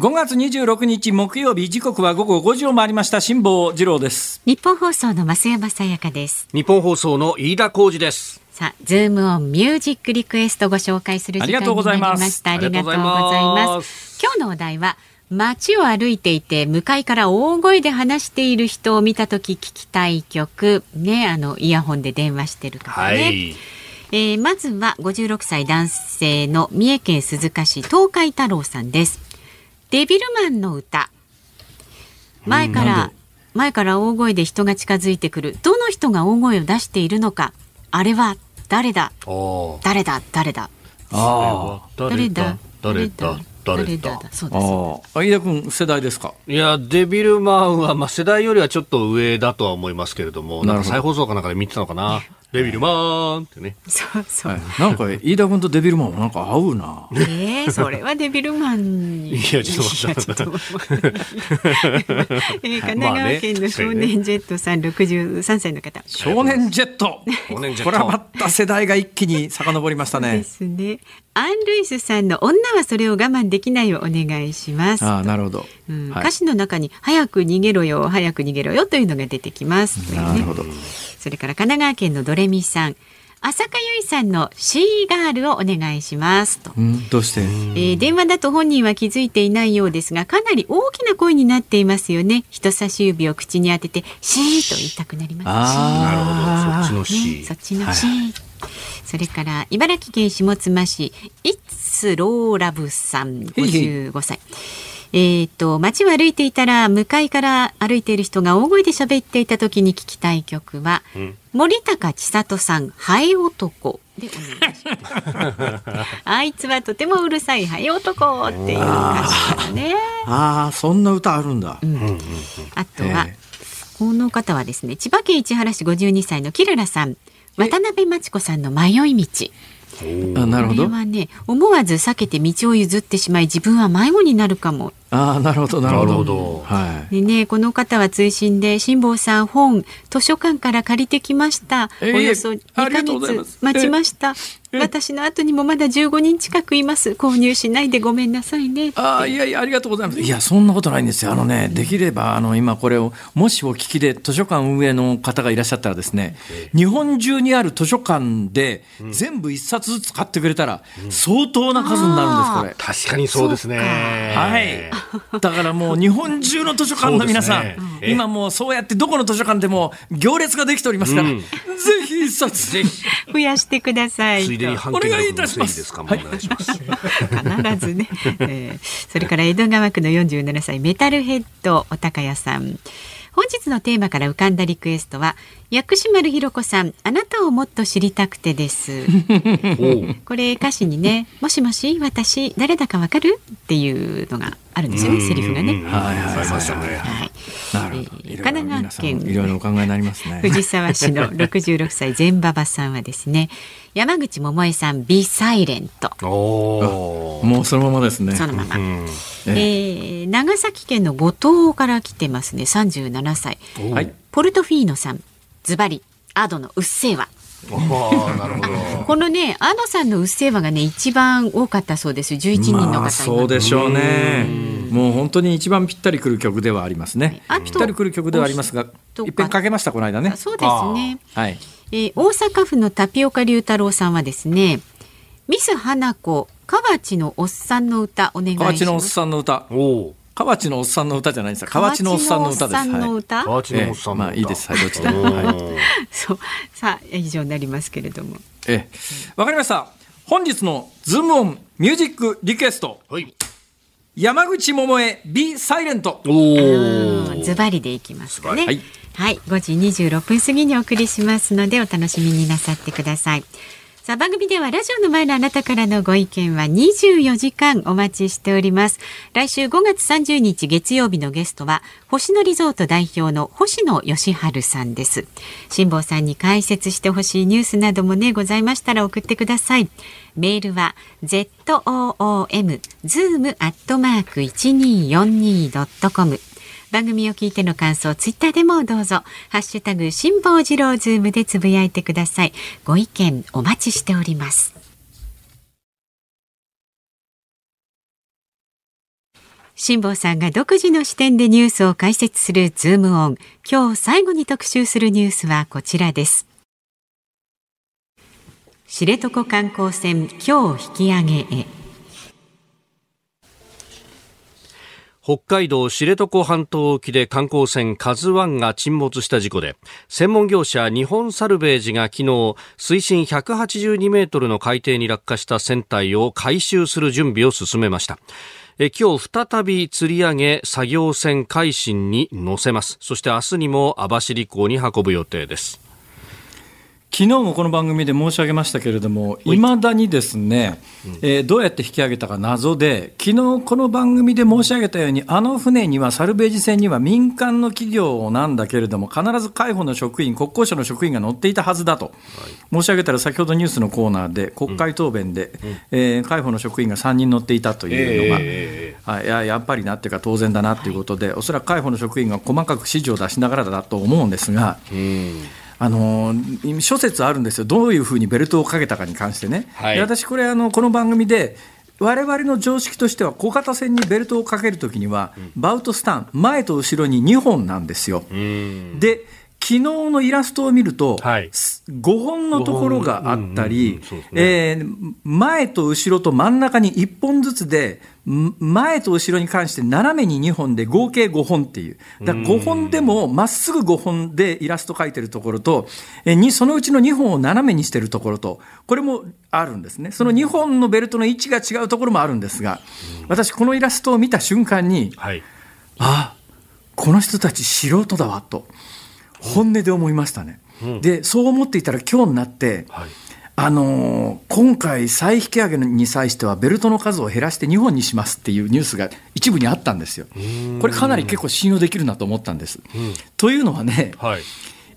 [0.00, 4.40] 5月26日木曜日時刻は午後5時を回りました辛坊治郎です。
[4.46, 6.48] 日本放送の増山さやかです。
[6.54, 8.40] 日本放送の飯田浩二です。
[8.50, 12.52] さあズームオンミュージックリクエストご紹介する時間になりました。
[12.52, 14.18] ありがとうございます。
[14.22, 14.96] 今日のお題は
[15.28, 20.82] 街を歩いていて向かいから大声で話している人を見た時聞きたい曲。
[20.96, 23.54] ねあのイヤホンで電話してる方ね、はい。
[24.12, 29.29] えー、まずは56歳男性の三重県鈴鹿市東海太郎さんです
[29.90, 31.10] デビルマンの歌。
[32.46, 33.10] 前から、
[33.54, 35.56] 前から大声で人が近づいてくる。
[35.62, 37.52] どの人が大声を出しているのか。
[37.90, 38.36] あれは
[38.68, 39.10] 誰だ？
[39.82, 40.22] 誰だ？
[40.30, 40.70] 誰だ？
[41.10, 42.56] あ誰だ？
[42.80, 43.40] 誰だ？
[43.64, 44.20] 誰だ？
[44.30, 45.18] そうです。
[45.18, 46.34] 飯田君世代ですか？
[46.46, 52.22] いやデビルマンは、まあ、世代よりはちょっと上だとは思いますけれどもなんか再放送かなんかで見てたのかな
[52.52, 53.76] デビルマンってね。
[53.86, 54.52] そうそう。
[54.52, 57.08] はい、なんか飯田君とデビルマンなんか合うな。
[57.14, 59.36] ええー、それはデビルマンに。
[59.36, 61.12] いやちょっと待って。
[62.66, 66.02] え神奈川県の少年ジェットさん六十三歳の方。
[66.06, 67.22] 少年ジェット。
[67.48, 67.90] 少年ジェット。
[67.90, 70.38] これはまた世代が一気に遡りましたね。
[70.38, 70.98] ですね。
[71.32, 75.04] アン・ルイスさんの女はそれを我慢できないをお願いします。
[75.04, 80.14] あなるほど、うん、はい、歌詞の中に早く逃げろよ、早く逃げろよというのが出てきます。
[80.14, 80.64] なるほど。
[81.18, 82.96] それから神奈川県のドレミさん。
[83.42, 86.72] 浅香唯さんのシーガールをお願いしますと。
[86.76, 92.44] うん、どうして、えー、電話だと本人は気づいていないようですが、かなり大きな声になっていますよね。
[92.50, 95.48] 人差し指を口に当てて、シーと言いたくなります。
[95.48, 97.40] あなるほど、そっちのシー。
[97.40, 98.10] ね、そっちのシー。
[98.10, 98.49] はい
[99.04, 101.12] それから茨城県下妻市
[101.44, 104.38] イッツローラブさん55歳。
[105.12, 113.98] えっ、と街を歩いていたら向かいから歩いている人が大声で喋っていた時に聞きたい曲は、うん、森高千里さんハエ男。
[114.18, 115.84] でお願いします。
[116.24, 119.94] あいつはとてもうるさいハエ男っていう歌詞からね。
[120.26, 122.18] ああそんな歌あるんだ、うん、
[122.76, 123.26] あとは
[123.98, 127.16] この方はですね千葉県市原市52歳のキララさん
[127.68, 129.50] 渡辺真知子さんの迷い道
[130.42, 130.84] あなるほど。
[130.84, 136.62] これはね思わず避けて道を譲ってしまい自分は迷子になるかもああ、なるほど、なるほど。
[136.64, 137.16] はい。
[137.16, 141.90] でね、この方は通信で、辛坊さん本、図書館から借りてきました。
[142.00, 144.34] えー、およそ2ヶ月待ちました。
[144.72, 147.10] 私の後にもまだ15人近くいます。
[147.10, 148.92] 購入しないでごめんなさいね。
[148.94, 150.20] ああ、いやいや、ありがとうございます。
[150.20, 151.32] いや、そんなことないんですよ。
[151.32, 156.36] あのね、できれば、あの、今これを、もしお聞きで図書館運営の方がいらっしゃったらですね、
[156.74, 162.94] 日本中にある図書館で、全部一冊ずつ買ってくれたら、相当な数になるんです、これ。
[162.94, 163.78] 確かにそうですね。
[164.36, 164.90] はい。
[165.40, 171.44] だからもう日本中の図書館の皆さん、ね今もうそうやってどこの図書館でも行列ができておりますから、うん、ぜ
[172.06, 173.02] ひ一冊ぜひ
[173.32, 174.46] 増やしてください。
[174.60, 175.82] ついでにお願いいたします。
[175.82, 175.96] 必
[177.86, 178.08] ずね、
[178.40, 182.78] え ー、それから江戸川区の47歳メタルヘッドお高屋さん。
[183.32, 185.36] 本日のテーマから浮かんだリクエストは
[185.70, 189.06] 薬師丸ひろ子さんあなたをもっと知りたくてです。
[190.26, 195.74] これ歌詞にねもしもし私誰だかわかるっていうのがあるんですよねセリフがね。
[195.74, 197.30] はいはいはい
[197.72, 200.40] 神奈川県いろいろお考えになりますね。
[200.42, 203.48] 藤沢市の66歳全馬場さんはですね
[203.94, 208.36] 山口百恵さんビサイレントもうそのままですね。
[208.36, 208.76] そのまま、
[209.46, 212.62] えー、長崎県の五島から来てますね。
[212.62, 213.58] 37歳、
[213.92, 215.22] はい、ポルトフィーノさん
[215.64, 216.02] ズバリ。
[216.34, 217.28] アドのうっせぇわ。
[218.38, 219.04] なるほど。
[219.04, 224.70] このねアドさんのうっせぇわがね一番多かったそうです11人の方、まあ、そうでしょうね。
[224.90, 228.86] もう本当に一番ぴったりくる曲ではありますね、はい、ぴったりくる曲ではありますが
[229.24, 230.32] いっぺんかけましたこの間ね。
[230.36, 231.18] そうですね。
[231.34, 231.58] はい、
[231.92, 234.80] えー、大阪府のタピオカ龍太郎さんはですね
[235.48, 238.68] ミス花子河内のおっさんの歌お願いします。
[238.68, 239.66] 河内のおっさんの歌。
[239.70, 241.68] お河内のおっさんの歌じゃないんですよ。
[241.68, 242.76] 河内のおっさんの歌です。
[242.76, 244.28] 河内のおっさんのはい歌、河内のおっさんの歌。
[244.28, 244.28] ええ。
[244.28, 244.68] まあいいです。
[244.68, 245.56] はいどっちでもはい。
[246.12, 246.38] そう。
[246.72, 248.36] さあ以上になりますけれども。
[248.68, 248.88] ええ。
[249.34, 249.88] わかりました。
[250.26, 253.00] 本日のズームオンミュージックリクエスト。
[253.08, 253.34] はい。
[254.20, 257.42] 山口百恵 Be Silent おお。
[257.42, 258.66] ズバリでいきますかね。
[258.66, 258.80] はい
[259.14, 263.44] はい、5時26分過ぎにお送りしますのでお楽しみになさってください。
[264.02, 268.98] さあ番組ではラジオの前のあなたからのご意見は24時間お待ちしております。
[269.34, 275.26] 来週5月30日月曜日のゲストは星野リゾート代表の星野義治さんです。
[275.68, 279.90] 辛坊さんに解説してほしいニュースなどもねございましたら送ってください。
[280.34, 286.40] メールは z o o m zoom アットマーク一二四二ドットコム。
[286.90, 292.52] 番組を聞いての感想、ツイッターでもどうぞ、ハッシュタグ、辛坊治郎ズームでつぶやいてください。
[292.84, 294.74] ご意見お待ちしております。
[299.76, 303.38] 辛坊さんが独自の視点でニュースを解説するズームオン。
[303.70, 306.46] 今日最後に特集するニュースはこちらです。
[308.86, 311.79] 知床観光船、今日引き上げへ。
[315.22, 319.76] 北海道知床半島沖で観光船カズワンが沈没した事故で、
[320.08, 328.18] 専門業者日本サルベージが昨日、水深182メートルの海底に落下した船体を回収する準備を進めました。
[328.78, 332.96] え今日再び釣り上げ作業船海進に乗せます。
[332.98, 335.89] そして明日にも網走港に運ぶ予定です。
[337.12, 339.56] 昨日もこの番組で申し上げましたけれども、い。
[339.58, 340.80] まだにですね、
[341.22, 352.12] えーどうやって引き上げたか謎で、昨日この番組で申し上げたように、あの船には、サルベージ船には民間の企業なんだけれども、必ず海保の職員、国交省の職員が乗っていたはずだと、
[352.72, 355.50] 申し上げたら、先ほどニュースのコーナーで、国会答弁で、
[355.90, 358.28] えー海保の職員が3人乗っていたという
[359.04, 364.78] のが、ややっぱりなっていうか、当然だなということで、おそらく海保の職員が細かく指示を出しながらだと思うんですが。
[365.82, 366.34] あの
[366.78, 369.96] 諸説あるんですよ、どういうふうにベルトをかけたかに関してね、はい。
[369.96, 371.56] で私、これあの、この番組で、
[371.98, 378.22] 我々の常識としては、小型船にベルトをかけるときには、バウトスタン、前と後ろに2本なんですよ。
[378.98, 379.24] で
[379.62, 381.50] 昨日のイラストを見ると、はい。
[381.50, 384.00] 5本のところがあったり
[385.22, 395.86] 前と後ろと真ん中に1本ずつで、ん前と後ろに関して斜めに2本で合計5本っていう、だから5本でもまっすぐ5本でイラスト描いてるところと、
[396.24, 402.80] えーにそのうちの2本を斜めにしてるところと、これもあるんですね、その2本のベルトの位置が違うところもあるんですが、
[403.28, 405.42] 私、このイラストを見た瞬間に、はい。
[405.98, 406.34] あ
[406.96, 408.66] この人たち素人だわと
[409.40, 410.60] 本音で思いましたね、
[411.02, 413.08] でそう思っていたら今日になって、はい。
[413.56, 420.26] あのー今回再引き上げに際してはベルトの数を減らして2本にしますっていうニュースが一部にあったんですよ。
[420.80, 422.80] これかなり結構信用できるなと思ったんです、
[423.36, 424.42] というのはねはい。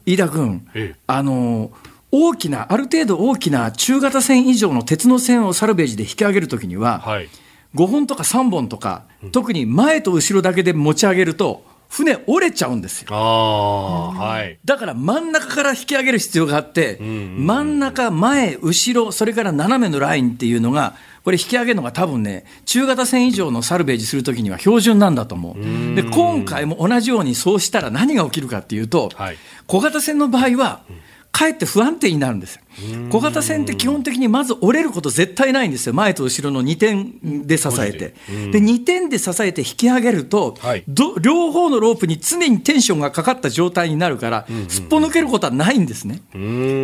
[0.05, 0.99] 飯田君ええ。
[1.07, 1.71] あのー
[2.15, 7.27] 大きなある程度大きな中型船以上の鉄の線をサルベージで引き上げるときには、はい。
[7.73, 13.07] 5本とか3本とか、特に前と後ろだけで持ち上げると、船折れちゃうんですよ。
[13.13, 14.57] はい。
[14.65, 25.95] だから真ん中から引き上げる必要があって、真ん中、前、後ろ、それから斜めのラインっていうのが、これ引き上げるのが多分ね、中型船以上のサルベージするときには標準なんだと思う。
[25.95, 30.81] で、今回も同じようにそうしたら何が起きるかっていうと、はい小型船の場合は、
[31.33, 32.61] かえって不安定になるんですよ。
[33.09, 38.13] 小型船って基本的にまず折れること絶対ないんですよ、前と後ろの2点で支えて。
[38.51, 40.83] で、2点で支えて引き上げると、はい。
[40.87, 46.21] ど両方のロープに常にテンションがかかった状態になるから、すっぽ抜けることはないんですね。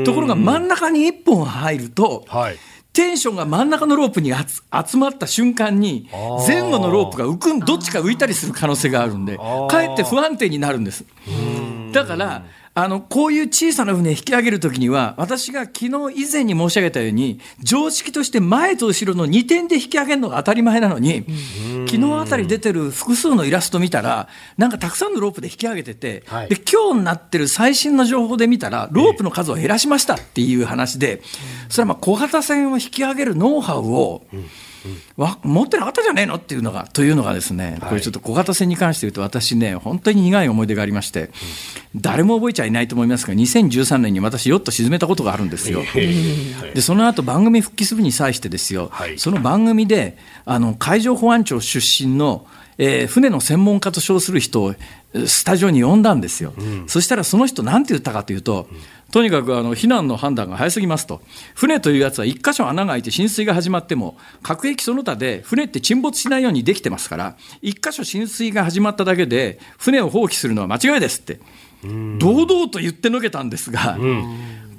[0.04, 2.58] ところが真ん中に1本入ると、はい。
[2.92, 6.48] テンションが真ん中のロープに集集まった瞬間にー。
[6.48, 9.68] 前後のロープが浮くんどっちか浮いたりする可能性があるんでー。
[9.68, 11.06] かえって不安定になるんです。
[11.92, 12.44] だから
[12.82, 21.26] あのこういう小さな船引き上げるときには私が昨日以前に申し上げたように常識として前と後ろの2点で引き上げるのが当たり前なのに
[21.90, 26.50] 昨日あたり出てる複数のイラスト見たらなんかたくさんのロープで引き上げてて、はい。
[26.50, 31.22] で今日になってる最新の情報で見たらロープの数を減らしましたっていう話で
[31.68, 34.24] それはまあ小型船を引き上げるノウハウを、
[35.18, 36.36] わ持ってなかったじゃねえの？
[36.36, 41.32] っていうのが、というのがですね、これちょっと小型船に関して言うと、私ね、本当に苦い思い出がありまして、
[41.96, 45.84] 誰も覚えちゃいないと思いますが、2013年に私、ヨット沈めたことがあるんですよ。
[46.74, 49.20] で、その後番組復帰するに際してですよ、はい。
[49.20, 52.46] その番組で、あの海上保安庁出身の、
[52.78, 54.72] えー船の専門家と称する人を
[55.14, 56.54] えースタジオに呼んだんですよ、
[56.88, 58.70] そしたらその人、なんて言ったかというと、
[59.12, 61.22] とにかくあの避難の判断が早すぎますと、
[61.56, 71.40] 船というやつは1箇所穴が開いて浸水が始まっても、各駅その他で船って沈没しないようにできてますから、1箇所浸水が始まっただけで、船を放棄するのは間違いですって、
[71.84, 73.98] 堂々と言ってのけたんですが、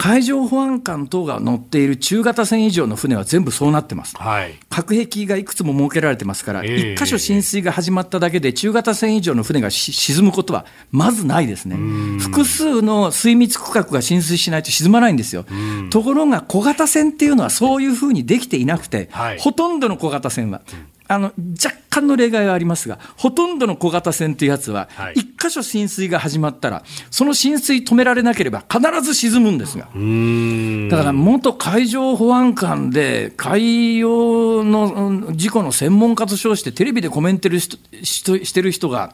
[0.01, 11.77] 海上保安官等が乗っている中型船以上の船は全部そうなってます、はい、隔壁がいくつも設けられてますから、えー、1箇所浸水が始まっただけで、中型船以上の船が沈むことはまずないですね、
[12.19, 15.45] 複数の水密区画が浸水しないと沈まないんですよ、
[15.91, 20.63] ところが小型船っていうのはそういうふうにできていなくて、はい、ほとんどの小型船は、
[21.11, 21.33] あの
[21.63, 39.13] 若干の例外はありますが、ほとんどの小型船というやつは、一箇所浸水が始まったら、その浸水止められなければ必ず沈むんですが、だから元海上保安官で、海洋の事故の専門家と称して、テレビでコメントしてる人が、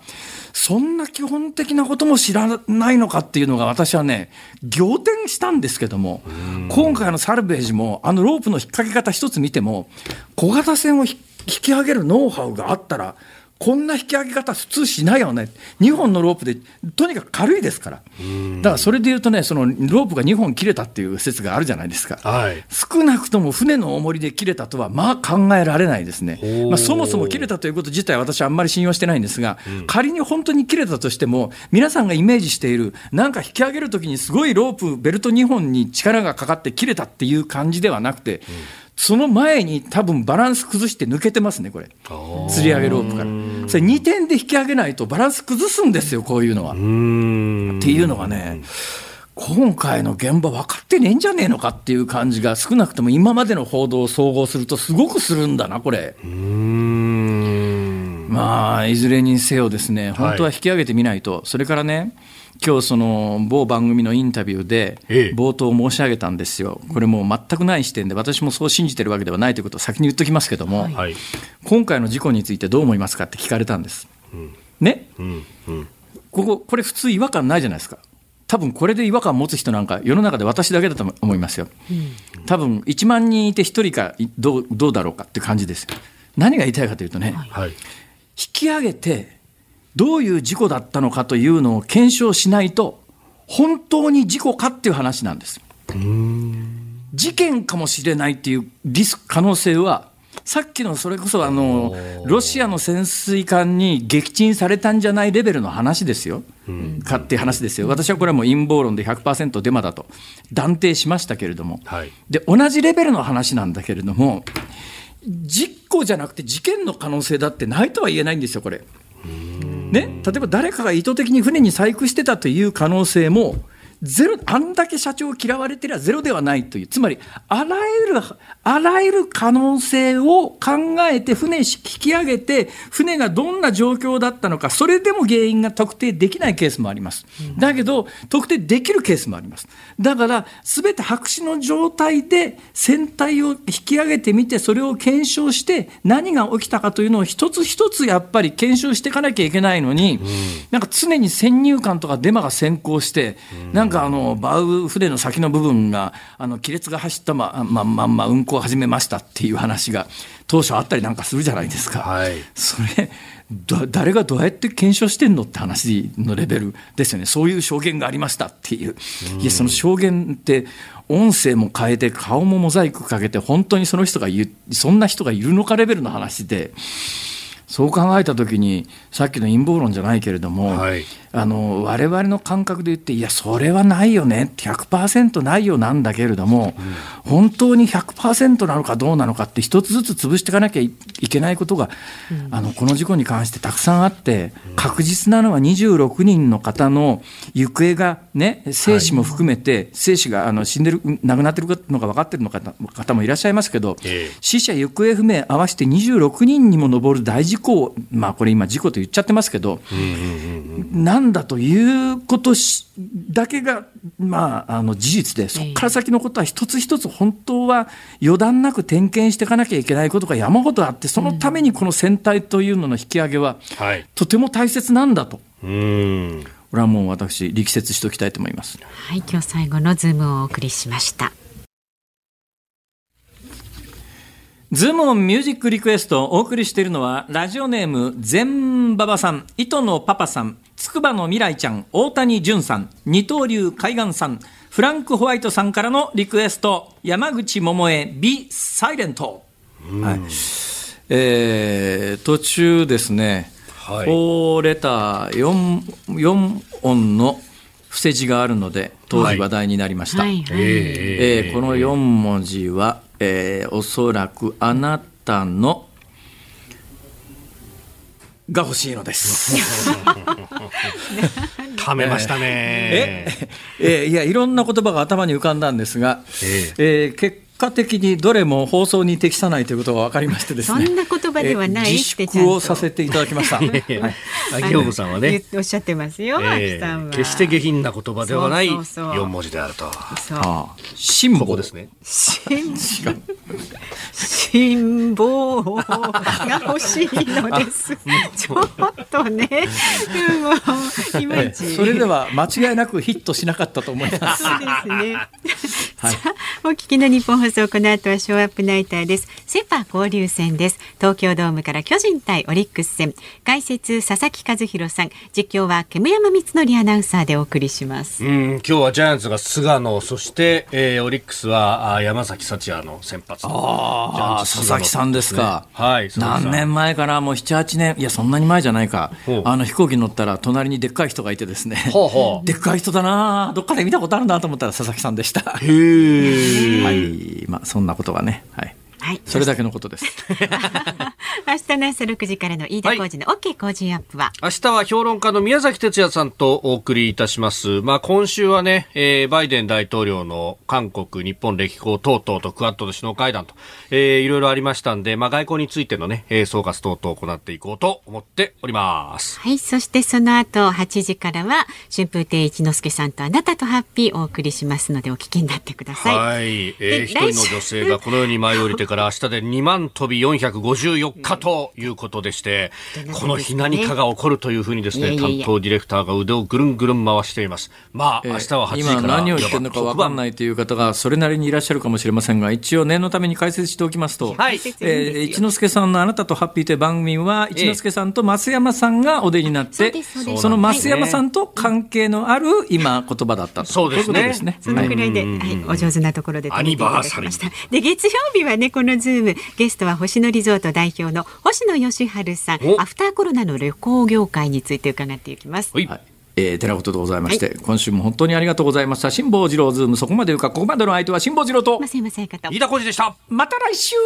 [0.53, 4.31] そんな基本的なことも知らないのかっていうのが、私はね、
[4.77, 6.21] 仰天したんですけども、
[6.69, 9.89] 今回のサルベージも、あのロープの引っ掛け方一つ見ても、
[10.35, 11.13] 小型船を引
[11.47, 13.15] 引き上げるノウハウがあったら、
[13.59, 15.49] こんな引き上げ方普通しないよね。
[15.81, 16.59] 2本のロープで、
[16.95, 17.97] とにかく軽いですから。
[17.97, 18.03] だ
[18.63, 22.19] からそれで言うとね、そのロープが2本切れたっていう説があるじゃないですか。
[22.23, 26.39] はい、少なくとも船の重りで切れたとは、まあ考えられないですね。
[26.69, 41.91] まあ、そもそも切れたということ自体私はあんまり信用してないんですが、うん、仮に本当に切れたとしても、皆さんがイメージしている、なんか引き上げるときにすごいロープ、ベルト2本に力がかかって切れたっていう感じではなくて、うんその前に多分バランス崩して抜けてますね、これ。
[42.05, 43.31] 吊り上げロープから。
[43.69, 46.73] それ2点で引き上げないとバランス崩すんですよ、こういうのは。
[46.73, 46.81] って
[47.91, 48.63] いうのがね、
[49.35, 56.17] 今回の現場分かってねえんじゃねえのかっていう感じが少なくとも今までの報道を総合するとすごくするんだな、これ。
[58.29, 62.13] まあ、いずれにせよですね、本当は引き上げてみないと、はい、それからね、
[62.65, 64.99] 今日その某番組のインタビューで
[65.35, 71.15] 冒頭申し上げたんですよ、これもう全くない視点で、私もそう信じてるわけではないということを先に言っときますけども、はい、
[71.65, 74.09] 今回の事故についてどう思いますかって聞かれたんです。
[74.33, 75.89] うん、ね、うんうん、
[76.31, 77.99] ここ、これ普通違和感ないじゃないですか。
[78.47, 81.69] 多分これで違和感持つ人なんか世の中で私だけだと思いますよ。
[82.47, 85.87] 多分1万人いて1人かどうどうだろうかって感じです。
[86.37, 87.75] 何が言いたいかというとね、はい、引
[88.53, 89.36] き上げて
[89.97, 93.03] どういう事故だったのかというのを検証しないと、
[93.47, 95.61] 本当に事故かっていう話なんです。
[97.15, 100.11] 事件かもしれないっていうリスク、可能性は、
[100.45, 101.95] さっきのそれこそあの
[102.27, 106.43] ロシアの潜水艦に撃沈されたんじゃないレベルの話ですよ、
[107.05, 110.07] かっていう話ですよ、私はこれはもう陰謀論で100%デマだと。
[110.53, 114.45] 断定しましたけれども、はい、で同じレベルの話なんだけれども、
[115.27, 118.85] 実行じゃなくて事件の可能性だってないとは言えないんですよ、これ。
[119.91, 123.57] ね、例えば誰かが意図的に船に細工してたという可能性も
[124.03, 127.19] ゼロ、あんだけ社長嫌われてりゃゼロではないという、つまり、
[127.49, 127.77] あら
[128.09, 128.23] ゆる、
[128.63, 137.27] あらゆる可能性を考えて船引き上げて、船がどんな状況だったのか、それでも原因が特定できないケースもあります。
[137.59, 139.69] だけど、特定できるケースもあります。
[139.99, 150.21] だから、すべて白紙の状態で船体を引き上げてみて、それを検証して、何が起きたかというのを一つ一つやっぱり検証していかなきゃいけないのに、
[150.71, 153.37] なんか常に先入観とかデマが先行して、
[153.73, 160.09] なんなんかあの、バウ船の先の部分が、あの、亀裂が走ったま、ま、まんま運航を始めましたっていう話が、
[160.49, 162.01] 当初あったりなんかするじゃないですか。
[162.01, 163.11] はい、それ、
[163.89, 168.97] 誰がどうやって検証してんのって話のレベルですよね、そういう証言がありましたっていう、
[169.39, 170.67] いや、その証言って、
[171.09, 174.27] 音声も変えて、顔もモザイクかけて、本当にその人が
[174.73, 176.73] そんな人がいるのかレベルの話で、
[177.67, 186.75] そう考えたときに、さっきの陰謀論じゃないけれども、はい、あの我々の感覚で言って、いや、それはないよね、100%ないよなんだけれども、
[187.25, 190.91] うん、本当に100%なのかどうなのかって、一つずつ潰していかなきゃい
[191.29, 191.91] けないことが、
[192.31, 197.23] うん、あのこの事故に関してたくさんあって、確実なのは26人の方の
[197.55, 209.81] 行方がね、生死も含めて、生死があの死んでる、亡くなってるのが分かってるの方方もいらっしゃいますけど、えー、死者・行方不明合わせて26人にも上る大事故、まあ、これ今、事故と言っちゃってますけど、
[210.93, 212.55] なんんだということ
[213.31, 213.87] だけが、
[214.19, 217.89] まあ、あの事実で、そこから先のことは一つ一つ本当は
[218.21, 223.57] 予断なく点検していかなきゃいけないことが山ほどあって、そのためにこの船体というのの引き上げは、
[224.15, 225.41] とても大切なんだと。
[225.63, 228.79] うんこれはもう私、力説しておきたいと思います。
[228.83, 231.33] はい、今日最後のズームをお送りしました。
[234.77, 249.23] ズームオンミュージックリクエストをお送りしているのは、ラジオネーム、全馬場さん、糸のパパさん、筑波の未来ちゃん、大谷淳さん、二刀流海岸さん、フランク・ホワイトさんからのリクエスト、山口百恵、美・サイレント。
[249.23, 250.21] はい
[251.09, 255.81] えー途中ですね、はい4レター 4,
[256.19, 257.41] 4音の
[257.89, 260.25] 伏せ字があるので、当時話題になりました。
[260.25, 260.45] はいはい。
[260.53, 265.89] えーこの4文字は、えーおそらくあなたの
[268.51, 269.57] が欲しいのです。
[271.77, 272.41] ためましたね。
[272.43, 273.49] え
[273.81, 283.57] えーいやいろんな言葉が頭に浮かんだんですが、ええー結果的にどれも放送に適さないということが分かりましてですねそんな言葉ではないえー自ってちゃんと粛をさせていただきました。
[283.57, 283.69] はい
[284.55, 287.13] 秋山さんはねおっしゃってますよ、え秋さんは。
[287.13, 289.91] ー決して下品な言葉ではないそうそうそう4文字であると。
[290.21, 290.39] そう。
[290.39, 291.89] ああ辛抱ですね。
[292.03, 292.75] 辛
[294.57, 297.95] 辛抱が欲しいのです。
[298.37, 299.49] ちょっとね、
[300.31, 300.55] うんもう
[301.21, 301.75] いまいち。
[301.75, 304.45] それでは間違いなくヒットしなかったと思います。
[304.45, 305.15] そうですね。
[305.97, 306.09] さ
[306.65, 309.29] あお聞きの日本放送この後はショーアップナイターです。
[309.47, 310.79] セパ交流戦です。
[310.97, 313.15] 東京ドームから巨人対オリックス戦。
[313.45, 318.25] 解説佐々木和弘さん、実況は煙山光則アナウンサーでお送りします。
[318.25, 323.47] うん、今日はジャイアンツが菅野、そして、えーオリックスは山崎幸也の先発。
[323.47, 325.67] ああ、佐々木さんですか。
[325.73, 329.11] はい何年前かな、もう7、8年、いや、そんなに前じゃないか。
[329.45, 331.77] あの飛行機乗ったら、隣にでっかい人がいてですね。
[331.93, 335.41] ほうほうでっかい人だな、どっかで見たことあるなと思ったら、佐々木さんでした。
[335.61, 338.45] へーはい、まあ、そんなことがね。
[338.53, 338.76] はい。
[339.07, 339.21] はい。
[339.25, 340.05] それだけのことです。
[341.47, 347.83] 明日の朝6時からの飯田浩二の OK 工事アップは、明日は評論家の宮崎哲也さんとお送りいたします。
[347.83, 353.55] まあ今週はね、えーバイデン大統領の韓国、日本歴訪等々とクアッドの首脳会談と、
[353.91, 359.39] えーいろいろありましたんで、まあ外交についてのね、えー総括等々を行っていこうと思っております。
[359.39, 359.59] はい。
[359.59, 366.17] そしてその後8時からは春風亭一之輔さんとあなたとハッピーお送りしますのでお聞きになってください。
[366.17, 366.45] はい。
[366.45, 372.73] えーで一人の女性がこの世に舞い降りてから明日で2万飛び454日ということでして、
[373.13, 375.47] この日何かが起こるというふうにですね、いやいやいや。
[375.47, 377.71] 担当ディレクターが腕をぐるんぐるん回しています。
[377.93, 378.99] まあ、明日は8時から。
[378.99, 384.61] 今何を言ってるのか分かんないという方がそれなりにいらっしゃるかもしれませんが一応念のために解説しておきますと、はい。
[384.81, 393.73] えー一之輔さんの「あなたとハッピー」という番組は一之輔さんと増山さんがお出になってそうですその増山さんと関係のある今言葉だったと。
[393.73, 394.21] そうですね。
[394.21, 394.59] いことですね。
[394.61, 397.19] そのくらいで、うんはい、お上手なところで止めていただきました。
[397.19, 402.61] アニバで、月曜日はね、このズーム、ゲストは星野リゾート代表の星野佳路さん。
[402.63, 405.73] お、アフターコロナの旅行業界について伺っていきます。
[405.75, 405.87] はい。
[405.87, 406.01] はい。
[406.39, 409.11] えー、てなことでございまして、今週も本当にありがとうございました。
[409.11, 409.97] 辛坊治郎ズーム。
[409.97, 412.51] そこまで言うかここまでの相手は辛坊治郎と増山さやかと。
[412.51, 413.17] 飯田浩司でした。
[413.29, 413.97] また来週